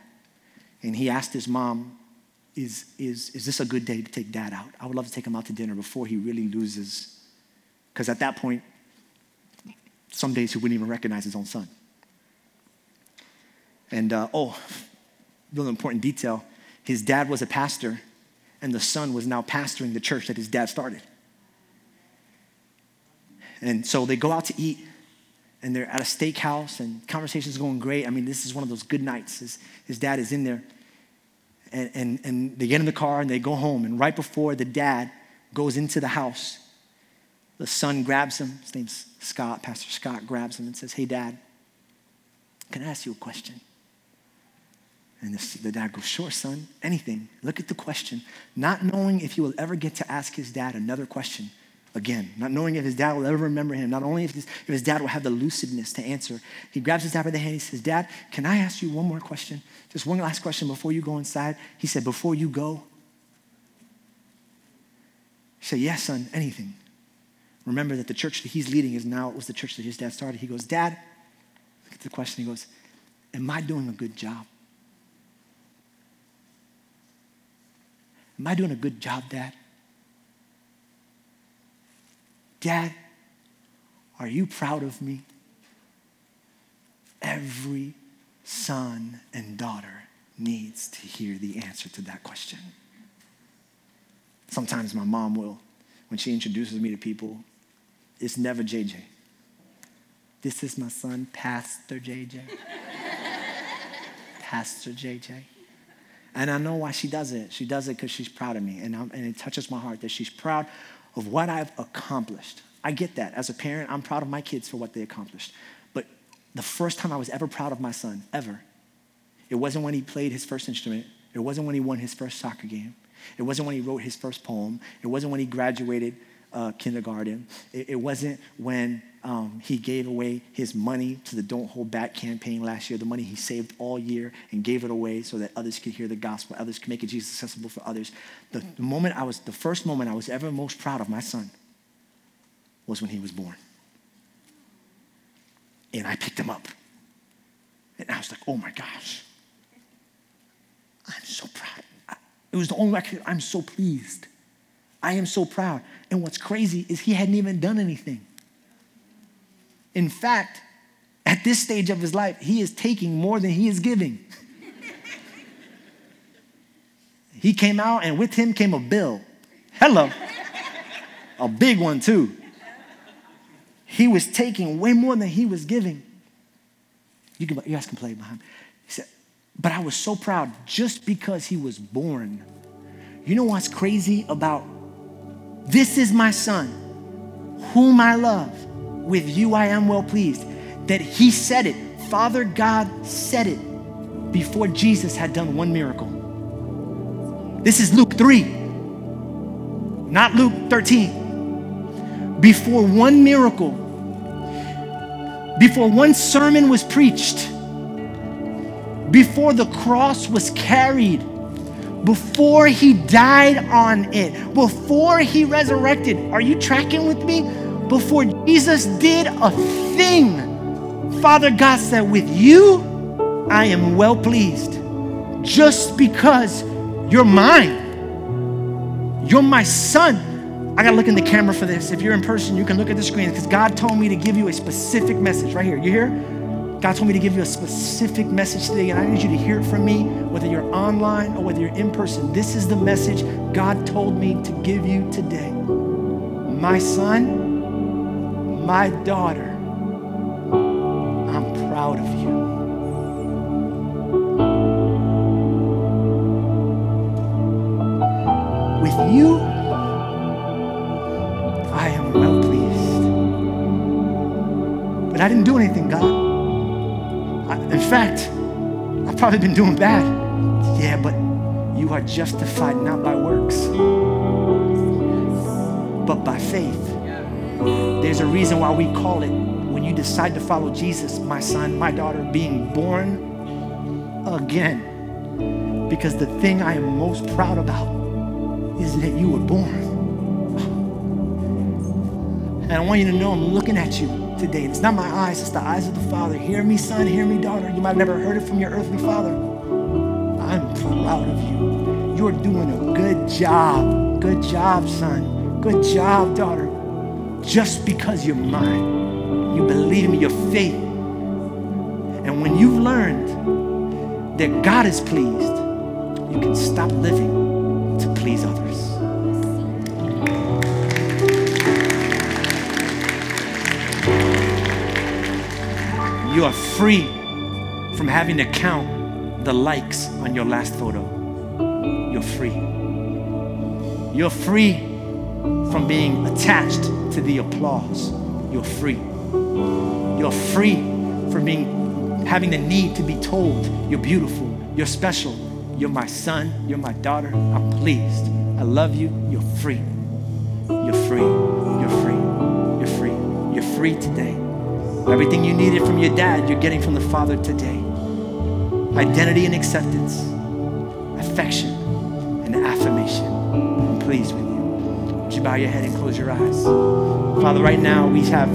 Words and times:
And 0.83 0.97
he 0.97 1.09
asked 1.09 1.33
his 1.33 1.47
mom, 1.47 1.97
is, 2.57 2.87
is, 2.99 3.31
is 3.31 3.47
this 3.47 3.61
a 3.61 3.65
good 3.65 3.85
day 3.85 4.03
to 4.03 4.11
take 4.11 4.33
dad 4.33 4.53
out? 4.53 4.71
I 4.81 4.87
would 4.87 4.97
love 4.97 5.07
to 5.07 5.13
take 5.13 5.27
him 5.27 5.37
out 5.37 5.47
to 5.47 5.53
dinner 5.53 5.77
before 5.77 6.07
he 6.07 6.17
really 6.17 6.49
loses. 6.49 7.18
Because 7.99 8.09
at 8.09 8.21
that 8.21 8.37
point, 8.37 8.63
some 10.13 10.33
days 10.33 10.53
he 10.53 10.59
wouldn't 10.59 10.73
even 10.73 10.87
recognize 10.87 11.25
his 11.25 11.35
own 11.35 11.47
son. 11.47 11.67
And 13.91 14.13
uh, 14.13 14.29
oh, 14.33 14.57
real 15.53 15.67
important 15.67 16.01
detail 16.01 16.45
his 16.85 17.03
dad 17.03 17.29
was 17.29 17.43
a 17.43 17.47
pastor, 17.47 18.01
and 18.63 18.73
the 18.73 18.79
son 18.79 19.15
was 19.15 19.27
now 19.27 19.43
pastoring 19.43 19.95
the 19.95 20.01
church 20.01 20.29
that 20.29 20.37
his 20.37 20.47
dad 20.47 20.69
started. 20.69 21.03
And 23.61 23.85
so 23.85 24.07
they 24.07 24.15
go 24.15 24.31
out 24.31 24.45
to 24.45 24.55
eat, 24.57 24.79
and 25.61 25.75
they're 25.75 25.91
at 25.91 26.01
a 26.01 26.05
steakhouse, 26.05 26.79
and 26.79 27.05
conversation's 27.09 27.59
going 27.59 27.81
great. 27.81 28.07
I 28.07 28.11
mean, 28.11 28.27
this 28.27 28.47
is 28.47 28.55
one 28.55 28.63
of 28.63 28.69
those 28.69 28.85
good 28.85 29.03
nights. 29.03 29.41
His, 29.41 29.59
his 29.87 29.99
dad 29.99 30.21
is 30.21 30.31
in 30.31 30.45
there. 30.45 30.63
And, 31.73 31.91
and, 31.95 32.21
and 32.23 32.59
they 32.61 32.69
get 32.69 32.79
in 32.79 32.87
the 32.87 32.93
car 32.93 33.21
and 33.21 33.29
they 33.29 33.41
go 33.41 33.57
home. 33.57 33.85
And 33.85 33.99
right 33.99 34.15
before 34.15 34.55
the 34.55 34.65
dad 34.65 35.11
goes 35.53 35.77
into 35.77 35.99
the 35.99 36.07
house, 36.07 36.61
the 37.59 37.67
son 37.67 38.05
grabs 38.05 38.39
him. 38.39 38.59
His 38.63 38.75
name's 38.75 39.07
Scott. 39.19 39.63
Pastor 39.63 39.91
Scott 39.91 40.27
grabs 40.27 40.59
him 40.59 40.67
and 40.67 40.77
says, 40.77 40.93
Hey, 40.93 41.05
dad, 41.05 41.37
can 42.71 42.83
I 42.83 42.87
ask 42.87 43.05
you 43.05 43.13
a 43.13 43.17
question? 43.17 43.61
And 45.21 45.35
the, 45.35 45.59
the 45.59 45.73
dad 45.73 45.93
goes, 45.93 46.05
Sure, 46.05 46.31
son, 46.31 46.69
anything. 46.83 47.29
Look 47.43 47.59
at 47.59 47.69
the 47.69 47.75
question. 47.75 48.23
Not 48.55 48.85
knowing 48.85 49.21
if 49.21 49.33
he 49.33 49.41
will 49.41 49.55
ever 49.59 49.75
get 49.75 49.97
to 49.97 50.11
ask 50.11 50.35
his 50.35 50.53
dad 50.53 50.75
another 50.75 51.07
question 51.07 51.51
again, 51.95 52.31
not 52.37 52.51
knowing 52.51 52.77
if 52.77 52.85
his 52.85 52.95
dad 52.95 53.15
will 53.15 53.27
ever 53.27 53.45
remember 53.45 53.75
him, 53.75 53.91
not 53.91 54.03
only 54.03 54.25
if 54.25 54.33
his, 54.33 54.45
if 54.45 54.67
his 54.67 54.83
dad 54.83 55.01
will 55.01 55.09
have 55.09 55.23
the 55.23 55.31
lucidness 55.31 55.95
to 55.95 56.03
answer. 56.03 56.41
He 56.71 56.81
grabs 56.81 57.03
his 57.03 57.13
dad 57.13 57.25
by 57.25 57.31
the 57.31 57.39
hand. 57.39 57.55
He 57.55 57.59
says, 57.59 57.81
Dad, 57.81 58.09
can 58.31 58.47
I 58.47 58.59
ask 58.59 58.81
you 58.83 58.91
one 58.91 59.07
more 59.07 59.21
question? 59.21 59.63
Just 59.91 60.07
one 60.07 60.19
last 60.19 60.41
question 60.41 60.69
before 60.69 60.93
you 60.93 61.03
go 61.03 61.19
inside. 61.19 61.57
He 61.77 61.87
said, 61.87 62.05
Before 62.05 62.35
you 62.35 62.49
go, 62.49 62.83
he 65.59 65.67
said, 65.67 65.79
Yes, 65.81 66.05
son, 66.05 66.29
anything. 66.33 66.75
Remember 67.69 67.97
that 67.97 68.07
the 68.07 68.15
church 68.15 68.43
that 68.43 68.53
he's 68.53 68.73
leading 68.73 68.95
is 68.95 69.05
now, 69.05 69.29
it 69.29 69.37
was 69.37 69.47
the 69.47 69.53
church 69.53 69.77
that 69.77 69.83
his 69.85 69.99
dad 69.99 70.15
started. 70.15 70.41
He 70.41 70.47
goes, 70.47 70.65
Dad, 70.65 70.97
look 71.85 71.93
at 71.93 72.01
the 72.01 72.09
question. 72.09 72.43
He 72.43 72.49
goes, 72.49 72.67
Am 73.35 73.49
I 73.51 73.61
doing 73.61 73.91
a 73.91 73.93
good 73.93 74.17
job? 74.17 74.47
Am 78.39 78.47
I 78.47 78.55
doing 78.55 78.71
a 78.71 78.77
good 78.77 79.01
job, 79.01 79.25
Dad? 79.29 79.53
Dad, 82.61 82.95
are 84.19 84.29
you 84.29 84.47
proud 84.47 84.83
of 84.83 85.03
me? 85.03 85.21
Every 87.21 87.93
son 88.45 89.21
and 89.35 89.59
daughter 89.59 90.05
needs 90.39 90.89
to 90.89 91.01
hear 91.01 91.37
the 91.37 91.59
answer 91.59 91.91
to 91.91 92.01
that 92.03 92.23
question. 92.23 92.61
Sometimes 94.49 94.95
my 94.95 95.05
mom 95.05 95.35
will, 95.35 95.61
when 96.09 96.17
she 96.17 96.33
introduces 96.33 96.81
me 96.81 96.91
to 96.91 96.97
people, 96.97 97.41
it's 98.21 98.37
never 98.37 98.63
JJ. 98.63 98.97
This 100.43 100.63
is 100.63 100.79
my 100.79 100.89
son, 100.89 101.27
Pastor 101.33 101.99
JJ. 101.99 102.41
Pastor 104.41 104.91
JJ. 104.91 105.43
And 106.35 106.51
I 106.51 106.59
know 106.59 106.77
why 106.77 106.93
she 106.93 107.09
does 107.09 107.33
it. 107.33 107.53
She 107.53 107.65
does 107.65 107.89
it 107.89 107.97
because 107.97 108.11
she's 108.11 108.29
proud 108.29 108.57
of 108.57 108.63
me. 108.63 108.81
And, 108.81 108.95
and 108.95 109.27
it 109.27 109.37
touches 109.37 109.71
my 109.71 109.79
heart 109.79 110.01
that 110.03 110.11
she's 110.11 110.31
proud 110.31 110.67
of 111.17 111.27
what 111.27 111.49
I've 111.49 111.73
accomplished. 111.79 112.63
I 112.85 112.93
get 112.93 113.17
that. 113.17 113.35
As 113.35 113.51
a 113.51 113.55
parent, 113.55 113.91
I'm 113.91 114.03
proud 114.03 114.23
of 114.23 114.29
my 114.29 114.41
kids 114.41 114.69
for 114.69 114.77
what 114.77 114.95
they 114.95 115.03
accomplished. 115.03 115.53
But 115.93 116.07
the 116.55 116.63
first 116.63 116.99
time 116.99 117.13
I 117.13 117.17
was 117.17 117.29
ever 117.31 117.49
proud 117.49 117.73
of 117.73 117.81
my 117.81 117.91
son, 117.91 118.23
ever, 118.33 118.61
it 119.51 119.57
wasn't 119.57 119.85
when 119.85 119.95
he 119.95 120.03
played 120.03 120.31
his 120.31 120.45
first 120.45 120.69
instrument. 120.69 121.07
It 121.35 121.41
wasn't 121.41 121.67
when 121.67 121.75
he 121.75 121.81
won 121.81 121.99
his 121.99 122.15
first 122.15 122.39
soccer 122.39 122.67
game. 122.67 122.95
It 123.37 123.43
wasn't 123.43 123.67
when 123.67 123.75
he 123.75 123.81
wrote 123.81 123.99
his 123.99 124.17
first 124.17 124.45
poem. 124.45 124.81
It 125.03 125.09
wasn't 125.09 125.33
when 125.33 125.41
he 125.41 125.47
graduated 125.47 126.15
uh, 126.53 126.73
kindergarten. 126.73 127.47
It, 127.73 127.91
it, 127.91 127.97
wasn't 127.97 128.41
when 128.57 129.03
um, 129.23 129.61
he 129.63 129.77
gave 129.77 130.07
away 130.07 130.43
his 130.53 130.75
money 130.75 131.17
to 131.25 131.37
the 131.37 131.43
Don't 131.43 131.69
Hold 131.69 131.91
Back 131.91 132.15
campaign 132.15 132.63
last 132.63 132.91
year, 132.91 132.99
the 132.99 133.05
money 133.05 133.23
he 133.23 133.37
saved 133.37 133.75
all 133.79 133.99
year 133.99 134.33
and 134.51 134.65
gave 134.65 134.85
it 134.85 134.91
away 134.91 135.23
so 135.23 135.39
that 135.39 135.51
others 135.57 135.79
could 135.79 135.93
hear 135.93 136.09
the 136.09 136.17
gospel, 136.17 136.57
others 136.59 136.79
could 136.79 136.89
make 136.89 137.03
it 137.03 137.09
Jesus 137.09 137.35
accessible 137.35 137.69
for 137.69 137.83
others. 137.87 138.13
The, 138.53 138.63
the 138.77 138.83
moment 138.83 139.17
I 139.17 139.25
was, 139.25 139.41
the 139.41 139.53
first 139.53 139.85
moment 139.87 140.11
I 140.11 140.15
was 140.15 140.29
ever 140.29 140.51
most 140.51 140.79
proud 140.79 141.01
of 141.01 141.09
my 141.09 141.21
son 141.21 141.51
was 142.87 143.03
when 143.03 143.11
he 143.11 143.19
was 143.19 143.31
born. 143.31 143.57
And 145.93 146.07
I 146.07 146.17
picked 146.17 146.39
him 146.39 146.51
up. 146.51 146.67
And 147.99 148.11
I 148.11 148.19
was 148.19 148.31
like, 148.31 148.41
oh 148.47 148.57
my 148.57 148.71
gosh, 148.71 149.23
I'm 151.07 151.25
so 151.25 151.47
proud. 151.53 151.85
It 152.53 152.57
was 152.57 152.69
the 152.69 152.77
only 152.77 152.93
way 152.93 152.99
I 152.99 153.03
could, 153.03 153.23
I'm 153.27 153.41
so 153.41 153.61
pleased. 153.61 154.27
I 155.03 155.15
am 155.15 155.27
so 155.27 155.45
proud. 155.45 155.83
And 156.11 156.23
what's 156.23 156.39
crazy 156.39 156.87
is 156.89 157.01
he 157.01 157.15
hadn't 157.15 157.35
even 157.35 157.61
done 157.61 157.79
anything. 157.79 158.21
In 159.95 160.09
fact, 160.09 160.61
at 161.25 161.45
this 161.45 161.63
stage 161.63 161.91
of 161.91 161.99
his 161.99 162.15
life, 162.15 162.39
he 162.41 162.61
is 162.61 162.73
taking 162.73 163.17
more 163.17 163.41
than 163.41 163.51
he 163.51 163.69
is 163.69 163.81
giving. 163.81 164.25
he 167.35 167.53
came 167.53 167.79
out, 167.79 168.05
and 168.05 168.19
with 168.19 168.35
him 168.35 168.53
came 168.53 168.75
a 168.75 168.81
bill. 168.81 169.21
Hello. 169.73 170.11
a 171.39 171.49
big 171.49 171.79
one, 171.79 172.01
too. 172.01 172.37
He 173.85 174.09
was 174.09 174.27
taking 174.27 174.81
way 174.81 174.93
more 174.93 175.17
than 175.17 175.29
he 175.29 175.47
was 175.47 175.65
giving. 175.65 176.03
You, 177.39 177.47
can, 177.47 177.57
you 177.65 177.75
guys 177.75 177.87
can 177.87 177.97
play 177.97 178.15
behind. 178.15 178.41
He 178.87 178.93
said, 178.93 179.07
but 179.59 179.73
I 179.73 179.81
was 179.81 179.95
so 179.95 180.15
proud 180.15 180.53
just 180.67 181.07
because 181.07 181.47
he 181.47 181.57
was 181.57 181.79
born. 181.79 182.45
You 183.25 183.35
know 183.35 183.45
what's 183.45 183.69
crazy 183.69 184.25
about 184.29 184.65
this 185.69 185.99
is 185.99 186.13
my 186.13 186.31
son, 186.31 186.69
whom 187.73 188.01
I 188.01 188.15
love. 188.15 188.53
With 188.65 189.29
you 189.29 189.55
I 189.55 189.67
am 189.67 189.89
well 189.89 190.03
pleased. 190.03 190.45
That 190.89 191.01
he 191.01 191.31
said 191.31 191.67
it. 191.67 191.77
Father 192.11 192.45
God 192.45 193.07
said 193.07 193.47
it 193.47 193.59
before 194.33 194.67
Jesus 194.69 195.17
had 195.17 195.33
done 195.33 195.55
one 195.57 195.73
miracle. 195.73 196.09
This 197.63 197.81
is 197.81 197.93
Luke 197.93 198.15
3, 198.15 198.43
not 200.11 200.35
Luke 200.35 200.71
13 200.71 201.29
before 202.41 202.87
one 202.87 203.25
miracle, 203.25 203.73
before 205.59 205.91
one 205.91 206.15
sermon 206.15 206.69
was 206.69 206.85
preached, 206.85 207.49
before 209.11 209.53
the 209.53 209.67
cross 209.83 210.29
was 210.29 210.51
carried, 210.51 211.21
before 212.09 212.67
he 212.67 212.95
died 212.95 213.59
on 213.69 214.15
it, 214.15 214.55
before 214.55 215.19
he 215.19 215.45
resurrected. 215.45 216.17
Are 216.33 216.41
you 216.41 216.59
tracking 216.59 217.07
with 217.07 217.23
me? 217.23 217.43
Before 217.91 218.25
Jesus 218.25 218.87
did 218.87 219.27
a 219.27 219.51
thing, 219.51 221.21
Father 221.21 221.51
God 221.51 221.79
said, 221.79 222.11
With 222.11 222.27
you, 222.27 223.47
I 223.51 223.67
am 223.67 223.95
well 223.95 224.17
pleased. 224.17 224.81
Just 225.43 225.99
because 225.99 226.63
you're 227.13 227.27
mine, 227.27 227.77
you're 229.29 229.43
my 229.43 229.63
son. 229.63 230.17
I 230.79 230.83
gotta 230.83 230.97
look 230.97 231.09
in 231.09 231.15
the 231.15 231.21
camera 231.21 231.53
for 231.53 231.67
this. 231.67 231.91
If 231.91 232.01
you're 232.01 232.15
in 232.15 232.23
person, 232.23 232.57
you 232.57 232.65
can 232.65 232.79
look 232.79 232.89
at 232.89 232.97
the 232.97 233.03
screen 233.03 233.29
because 233.29 233.47
God 233.47 233.77
told 233.77 233.99
me 233.99 234.09
to 234.09 234.17
give 234.17 234.35
you 234.35 234.49
a 234.49 234.53
specific 234.55 235.19
message 235.19 235.53
right 235.53 235.67
here. 235.67 235.77
You 235.77 235.91
hear? 235.91 236.38
God 236.81 236.95
told 236.95 237.09
me 237.09 237.13
to 237.13 237.19
give 237.19 237.35
you 237.35 237.43
a 237.43 237.47
specific 237.47 238.27
message 238.27 238.69
today, 238.69 238.91
and 238.91 239.01
I 239.01 239.05
need 239.05 239.21
you 239.21 239.29
to 239.31 239.37
hear 239.37 239.59
it 239.59 239.65
from 239.65 239.85
me, 239.85 240.05
whether 240.05 240.47
you're 240.47 240.73
online 240.73 241.37
or 241.37 241.43
whether 241.43 241.61
you're 241.61 241.75
in 241.75 241.91
person. 241.91 242.33
This 242.33 242.55
is 242.55 242.69
the 242.69 242.77
message 242.77 243.25
God 243.53 243.85
told 243.85 244.17
me 244.17 244.41
to 244.45 244.53
give 244.63 244.87
you 244.87 245.11
today. 245.11 245.51
My 245.51 246.79
son, 246.79 248.65
my 248.65 248.91
daughter, 249.03 249.57
I'm 251.33 251.53
proud 251.69 251.99
of 251.99 252.07
you. 252.21 252.29
With 258.83 258.99
you, 259.13 259.41
I 261.75 261.89
am 261.89 262.13
well 262.13 262.41
pleased. 262.41 263.03
But 265.11 265.21
I 265.21 265.29
didn't 265.29 265.43
do 265.43 265.59
anything, 265.59 265.89
God. 265.89 266.18
Fact, 267.89 268.29
I've 269.09 269.17
probably 269.17 269.39
been 269.39 269.55
doing 269.55 269.75
bad. 269.75 270.05
Yeah, 270.79 270.99
but 271.01 271.15
you 271.75 271.89
are 271.91 272.03
justified 272.03 272.77
not 272.77 273.03
by 273.03 273.15
works, 273.15 273.67
but 276.07 276.23
by 276.23 276.39
faith. 276.39 276.87
There's 278.03 278.21
a 278.21 278.27
reason 278.27 278.59
why 278.61 278.73
we 278.73 278.93
call 278.93 279.23
it, 279.23 279.31
when 279.31 279.85
you 279.85 279.95
decide 279.95 280.35
to 280.35 280.41
follow 280.41 280.71
Jesus, 280.75 281.19
my 281.19 281.41
son, 281.41 281.79
my 281.79 281.91
daughter, 281.91 282.23
being 282.31 282.71
born 282.75 283.25
again. 284.27 285.89
Because 285.89 286.15
the 286.15 286.27
thing 286.41 286.61
I 286.61 286.75
am 286.75 286.99
most 286.99 287.27
proud 287.29 287.57
about 287.57 287.89
is 288.79 289.01
that 289.01 289.13
you 289.13 289.31
were 289.31 289.39
born. 289.39 289.75
And 292.65 292.73
I 292.75 292.81
want 292.81 293.01
you 293.01 293.07
to 293.11 293.17
know 293.17 293.33
I'm 293.33 293.47
looking 293.47 293.79
at 293.79 293.99
you 293.99 294.28
today. 294.39 294.65
It's 294.65 294.81
not 294.81 294.95
my 294.95 295.09
eyes, 295.09 295.41
it's 295.41 295.51
the 295.51 295.63
eyes 295.63 295.89
of 295.89 295.95
the 295.95 296.11
Father. 296.11 296.37
Hear 296.37 296.63
me, 296.63 296.77
son, 296.77 297.07
hear 297.07 297.27
me, 297.27 297.41
daughter. 297.41 297.69
You 297.69 297.81
might 297.81 297.91
have 297.91 297.97
never 297.97 298.19
heard 298.19 298.37
it 298.37 298.43
from 298.43 298.59
your 298.59 298.71
earthly 298.71 298.99
father. 298.99 299.31
I'm 300.41 300.75
proud 300.75 301.29
of 301.29 301.43
you. 301.43 302.15
You're 302.17 302.33
doing 302.33 302.71
a 302.73 302.95
good 302.95 303.29
job. 303.29 304.21
Good 304.21 304.43
job, 304.43 304.89
son. 304.89 305.61
Good 305.61 305.83
job, 305.83 306.37
daughter. 306.37 306.69
Just 307.43 307.85
because 307.85 308.25
you're 308.27 308.37
mine, 308.37 309.57
you 309.57 309.67
believe 309.67 310.05
in 310.05 310.15
your 310.21 310.31
faith. 310.53 310.75
And 310.75 312.41
when 312.43 312.57
you've 312.57 312.79
learned 312.79 314.39
that 314.39 314.63
God 314.63 314.87
is 314.87 315.01
pleased, 315.01 315.57
you 316.33 316.41
can 316.41 316.55
stop 316.55 316.91
living 316.93 317.99
to 317.99 318.15
please 318.15 318.45
others. 318.45 318.68
You 326.39 326.45
are 326.45 326.53
free 326.53 327.03
from 327.97 328.07
having 328.07 328.37
to 328.37 328.45
count 328.45 329.45
the 329.45 329.53
likes 329.53 330.07
on 330.23 330.37
your 330.37 330.45
last 330.45 330.73
photo. 330.77 331.03
You're 332.13 332.23
free. 332.23 332.55
You're 334.17 334.31
free 334.31 334.75
from 335.73 335.89
being 335.89 336.25
attached 336.29 336.85
to 337.15 337.21
the 337.21 337.39
applause. 337.39 338.13
You're 338.53 338.63
free. 338.63 339.01
You're 340.21 340.31
free 340.55 340.77
from 341.33 341.45
being 341.45 342.25
having 342.25 342.51
the 342.51 342.59
need 342.59 342.95
to 342.95 343.03
be 343.03 343.19
told 343.19 343.67
you're 343.91 343.99
beautiful, 343.99 344.57
you're 344.77 344.87
special, 344.87 345.35
you're 345.77 345.91
my 345.91 346.07
son, 346.07 346.69
you're 346.69 346.79
my 346.79 346.93
daughter. 346.93 347.35
I'm 347.35 347.69
pleased. 347.81 348.27
I 348.61 348.63
love 348.63 348.95
you. 348.95 349.09
You're 349.29 349.43
free. 349.59 349.83
You're 350.69 351.03
free. 351.09 351.19
You're 351.19 351.97
free. 352.05 352.21
You're 352.79 352.97
free. 352.97 353.55
You're 353.57 353.75
free 353.77 353.97
today. 353.97 354.48
Everything 355.11 355.43
you 355.43 355.55
needed 355.55 355.81
from 355.87 355.99
your 355.99 356.15
dad, 356.15 356.49
you're 356.51 356.61
getting 356.61 356.83
from 356.83 356.93
the 356.95 357.01
Father 357.01 357.37
today. 357.37 357.83
Identity 358.95 359.47
and 359.47 359.55
acceptance, 359.55 360.21
affection 361.19 361.75
and 362.45 362.55
affirmation. 362.55 363.25
I'm 363.25 363.99
pleased 364.01 364.35
with 364.35 364.45
you. 364.45 364.61
Would 365.25 365.33
you 365.33 365.41
bow 365.41 365.55
your 365.55 365.71
head 365.71 365.85
and 365.85 365.97
close 365.97 366.19
your 366.19 366.31
eyes? 366.31 366.63
Father, 367.43 367.63
right 367.63 367.79
now 367.79 368.07
we 368.07 368.21
have 368.27 368.51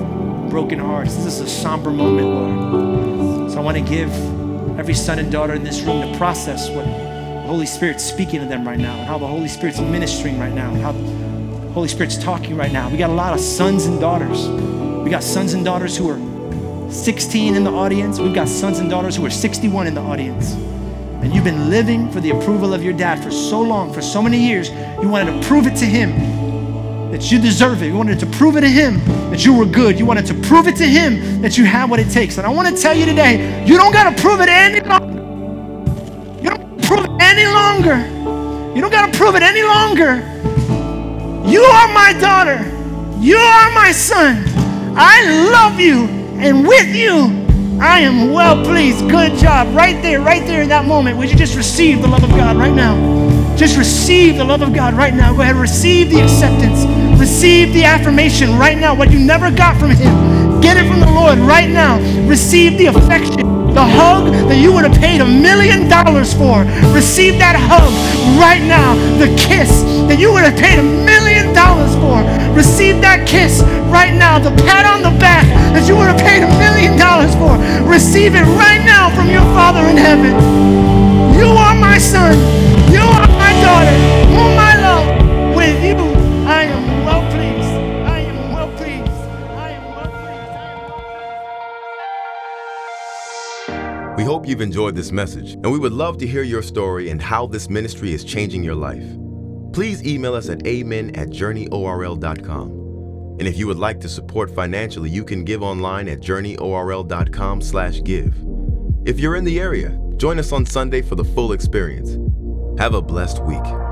broken 0.51 0.77
hearts. 0.77 1.15
This 1.15 1.25
is 1.25 1.39
a 1.41 1.49
somber 1.49 1.89
moment, 1.89 2.27
Lord. 2.27 3.51
So 3.51 3.57
I 3.57 3.61
want 3.61 3.77
to 3.77 3.83
give 3.83 4.11
every 4.77 4.93
son 4.93 5.17
and 5.17 5.31
daughter 5.31 5.53
in 5.53 5.63
this 5.63 5.81
room 5.81 6.01
to 6.11 6.17
process 6.17 6.69
what 6.69 6.85
the 6.85 7.47
Holy 7.47 7.65
Spirit's 7.65 8.03
speaking 8.03 8.39
to 8.41 8.45
them 8.45 8.67
right 8.67 8.79
now, 8.79 8.95
and 8.95 9.07
how 9.07 9.17
the 9.17 9.27
Holy 9.27 9.47
Spirit's 9.47 9.79
ministering 9.79 10.37
right 10.39 10.53
now, 10.53 10.71
and 10.71 10.81
how 10.83 10.91
the 10.91 11.71
Holy 11.71 11.87
Spirit's 11.87 12.17
talking 12.17 12.55
right 12.55 12.71
now. 12.71 12.89
We 12.89 12.97
got 12.97 13.09
a 13.09 13.13
lot 13.13 13.33
of 13.33 13.39
sons 13.39 13.85
and 13.85 13.99
daughters. 13.99 14.47
We 15.03 15.09
got 15.09 15.23
sons 15.23 15.53
and 15.53 15.65
daughters 15.65 15.97
who 15.97 16.09
are 16.09 16.32
16 16.93 17.55
in 17.55 17.63
the 17.63 17.71
audience. 17.71 18.19
We've 18.19 18.33
got 18.33 18.47
sons 18.47 18.79
and 18.79 18.89
daughters 18.89 19.15
who 19.15 19.25
are 19.25 19.29
61 19.29 19.87
in 19.87 19.95
the 19.95 20.01
audience. 20.01 20.53
And 20.53 21.33
you've 21.33 21.43
been 21.43 21.69
living 21.69 22.11
for 22.11 22.19
the 22.19 22.29
approval 22.29 22.73
of 22.73 22.83
your 22.83 22.93
dad 22.93 23.23
for 23.23 23.31
so 23.31 23.59
long, 23.61 23.91
for 23.91 24.01
so 24.01 24.21
many 24.21 24.37
years. 24.37 24.69
You 25.01 25.09
wanted 25.09 25.41
to 25.41 25.47
prove 25.47 25.65
it 25.65 25.75
to 25.77 25.85
him 25.85 26.11
that 27.11 27.31
you 27.31 27.39
deserve 27.39 27.81
it. 27.81 27.87
You 27.87 27.95
wanted 27.95 28.19
to 28.19 28.25
prove 28.25 28.57
it 28.57 28.61
to 28.61 28.69
him 28.69 29.03
that 29.31 29.43
you 29.43 29.53
were 29.53 29.65
good. 29.65 29.97
You 29.97 30.05
wanted 30.05 30.25
to 30.27 30.33
prove 30.33 30.67
it 30.67 30.75
to 30.77 30.85
him 30.85 31.41
that 31.41 31.57
you 31.57 31.65
have 31.65 31.89
what 31.89 31.99
it 31.99 32.09
takes. 32.09 32.37
And 32.37 32.45
I 32.45 32.49
want 32.49 32.75
to 32.75 32.81
tell 32.81 32.95
you 32.95 33.05
today, 33.05 33.65
you 33.65 33.75
don't 33.75 33.91
got 33.91 34.15
to 34.15 34.21
prove 34.21 34.39
it 34.41 34.49
any 34.49 34.79
longer. 34.81 35.21
You 36.43 36.49
don't 36.49 36.83
prove 36.83 37.05
it 37.05 37.11
any 37.21 37.45
longer. 37.45 37.97
You 38.75 38.81
don't 38.81 38.91
got 38.91 39.11
to 39.11 39.17
prove 39.17 39.35
it 39.35 39.43
any 39.43 39.63
longer. 39.63 40.17
You 41.49 41.61
are 41.61 41.93
my 41.93 42.15
daughter. 42.19 42.59
You 43.19 43.37
are 43.37 43.71
my 43.71 43.91
son. 43.91 44.43
I 44.95 45.49
love 45.51 45.79
you 45.79 46.22
and 46.43 46.67
with 46.67 46.93
you, 46.93 47.41
I 47.81 47.99
am 47.99 48.31
well 48.31 48.63
pleased. 48.65 49.09
Good 49.09 49.37
job. 49.37 49.73
Right 49.73 50.01
there, 50.01 50.19
right 50.19 50.45
there 50.45 50.61
in 50.61 50.69
that 50.69 50.85
moment. 50.85 51.17
Would 51.17 51.31
you 51.31 51.37
just 51.37 51.55
receive 51.55 52.01
the 52.01 52.07
love 52.07 52.23
of 52.23 52.31
God 52.31 52.57
right 52.57 52.73
now? 52.73 52.95
Just 53.55 53.77
receive 53.77 54.35
the 54.35 54.43
love 54.43 54.61
of 54.61 54.73
God 54.73 54.93
right 54.93 55.13
now. 55.13 55.33
Go 55.33 55.41
ahead, 55.41 55.55
receive 55.55 56.09
the 56.09 56.19
acceptance. 56.19 56.85
Receive 57.17 57.73
the 57.73 57.85
affirmation 57.85 58.57
right 58.57 58.77
now. 58.77 58.93
What 58.93 59.09
you 59.09 59.19
never 59.19 59.49
got 59.49 59.79
from 59.79 59.91
Him, 59.91 60.59
get 60.59 60.75
it 60.75 60.85
from 60.89 60.99
the 60.99 61.09
Lord 61.09 61.37
right 61.39 61.69
now. 61.69 61.97
Receive 62.27 62.77
the 62.77 62.87
affection, 62.87 63.73
the 63.73 63.83
hug 63.83 64.31
that 64.49 64.57
you 64.57 64.73
would 64.73 64.83
have 64.83 64.99
paid 64.99 65.21
a 65.21 65.25
million 65.25 65.87
dollars 65.87 66.33
for. 66.33 66.63
Receive 66.93 67.39
that 67.39 67.55
hug 67.55 67.93
right 68.37 68.61
now. 68.61 68.95
The 69.17 69.33
kiss 69.37 69.83
that 70.09 70.19
you 70.19 70.33
would 70.33 70.43
have 70.43 70.59
paid 70.59 70.77
a 70.77 70.83
million 70.83 71.22
dollars 71.53 71.93
for. 71.95 72.21
Receive 72.55 73.01
that 73.01 73.27
kiss 73.27 73.61
right 73.89 74.13
now. 74.13 74.39
The 74.39 74.51
pat 74.65 74.85
on 74.85 75.01
the 75.01 75.13
back 75.19 75.45
that 75.73 75.87
you 75.87 75.95
would 75.95 76.07
have 76.07 76.19
paid 76.19 76.43
a 76.43 76.49
million 76.57 76.97
dollars 76.97 77.33
for. 77.35 77.57
Receive 77.87 78.35
it 78.35 78.45
right 78.57 78.83
now 78.85 79.09
from 79.15 79.29
your 79.29 79.45
Father 79.53 79.87
in 79.89 79.97
heaven. 79.97 80.33
You 81.37 81.49
are 81.49 81.75
my 81.75 81.97
son. 81.97 82.33
You 82.91 83.01
are 83.01 83.27
my 83.37 83.53
daughter. 83.61 83.95
Whom 84.33 84.57
I 84.59 84.75
love. 84.81 85.55
With 85.55 85.83
you, 85.83 85.95
I 86.47 86.63
am 86.63 87.05
well 87.05 87.21
pleased. 87.31 87.73
I 88.05 88.19
am 88.19 88.53
well 88.53 88.71
pleased. 88.77 89.09
I 89.57 89.69
am 89.71 89.85
well 89.95 90.11
pleased. 93.67 94.17
We 94.17 94.23
hope 94.23 94.47
you've 94.47 94.61
enjoyed 94.61 94.95
this 94.95 95.11
message, 95.11 95.53
and 95.53 95.71
we 95.71 95.79
would 95.79 95.93
love 95.93 96.17
to 96.19 96.27
hear 96.27 96.43
your 96.43 96.61
story 96.61 97.09
and 97.09 97.21
how 97.21 97.47
this 97.47 97.69
ministry 97.69 98.13
is 98.13 98.23
changing 98.23 98.63
your 98.63 98.75
life. 98.75 99.05
Please 99.73 100.05
email 100.05 100.35
us 100.35 100.49
at 100.49 100.65
amen 100.67 101.15
at 101.15 101.29
journeyorl.com. 101.29 102.83
And 103.39 103.47
if 103.47 103.57
you 103.57 103.65
would 103.67 103.79
like 103.79 103.99
to 104.01 104.09
support 104.09 104.53
financially, 104.53 105.09
you 105.09 105.23
can 105.23 105.43
give 105.43 105.63
online 105.63 106.07
at 106.07 106.19
journeyorl.com 106.19 107.61
slash 107.61 108.03
give. 108.03 108.35
If 109.05 109.19
you're 109.19 109.35
in 109.35 109.43
the 109.43 109.59
area, 109.59 109.99
join 110.17 110.37
us 110.37 110.51
on 110.51 110.65
Sunday 110.65 111.01
for 111.01 111.15
the 111.15 111.25
full 111.25 111.51
experience. 111.51 112.17
Have 112.79 112.93
a 112.93 113.01
blessed 113.01 113.43
week. 113.43 113.82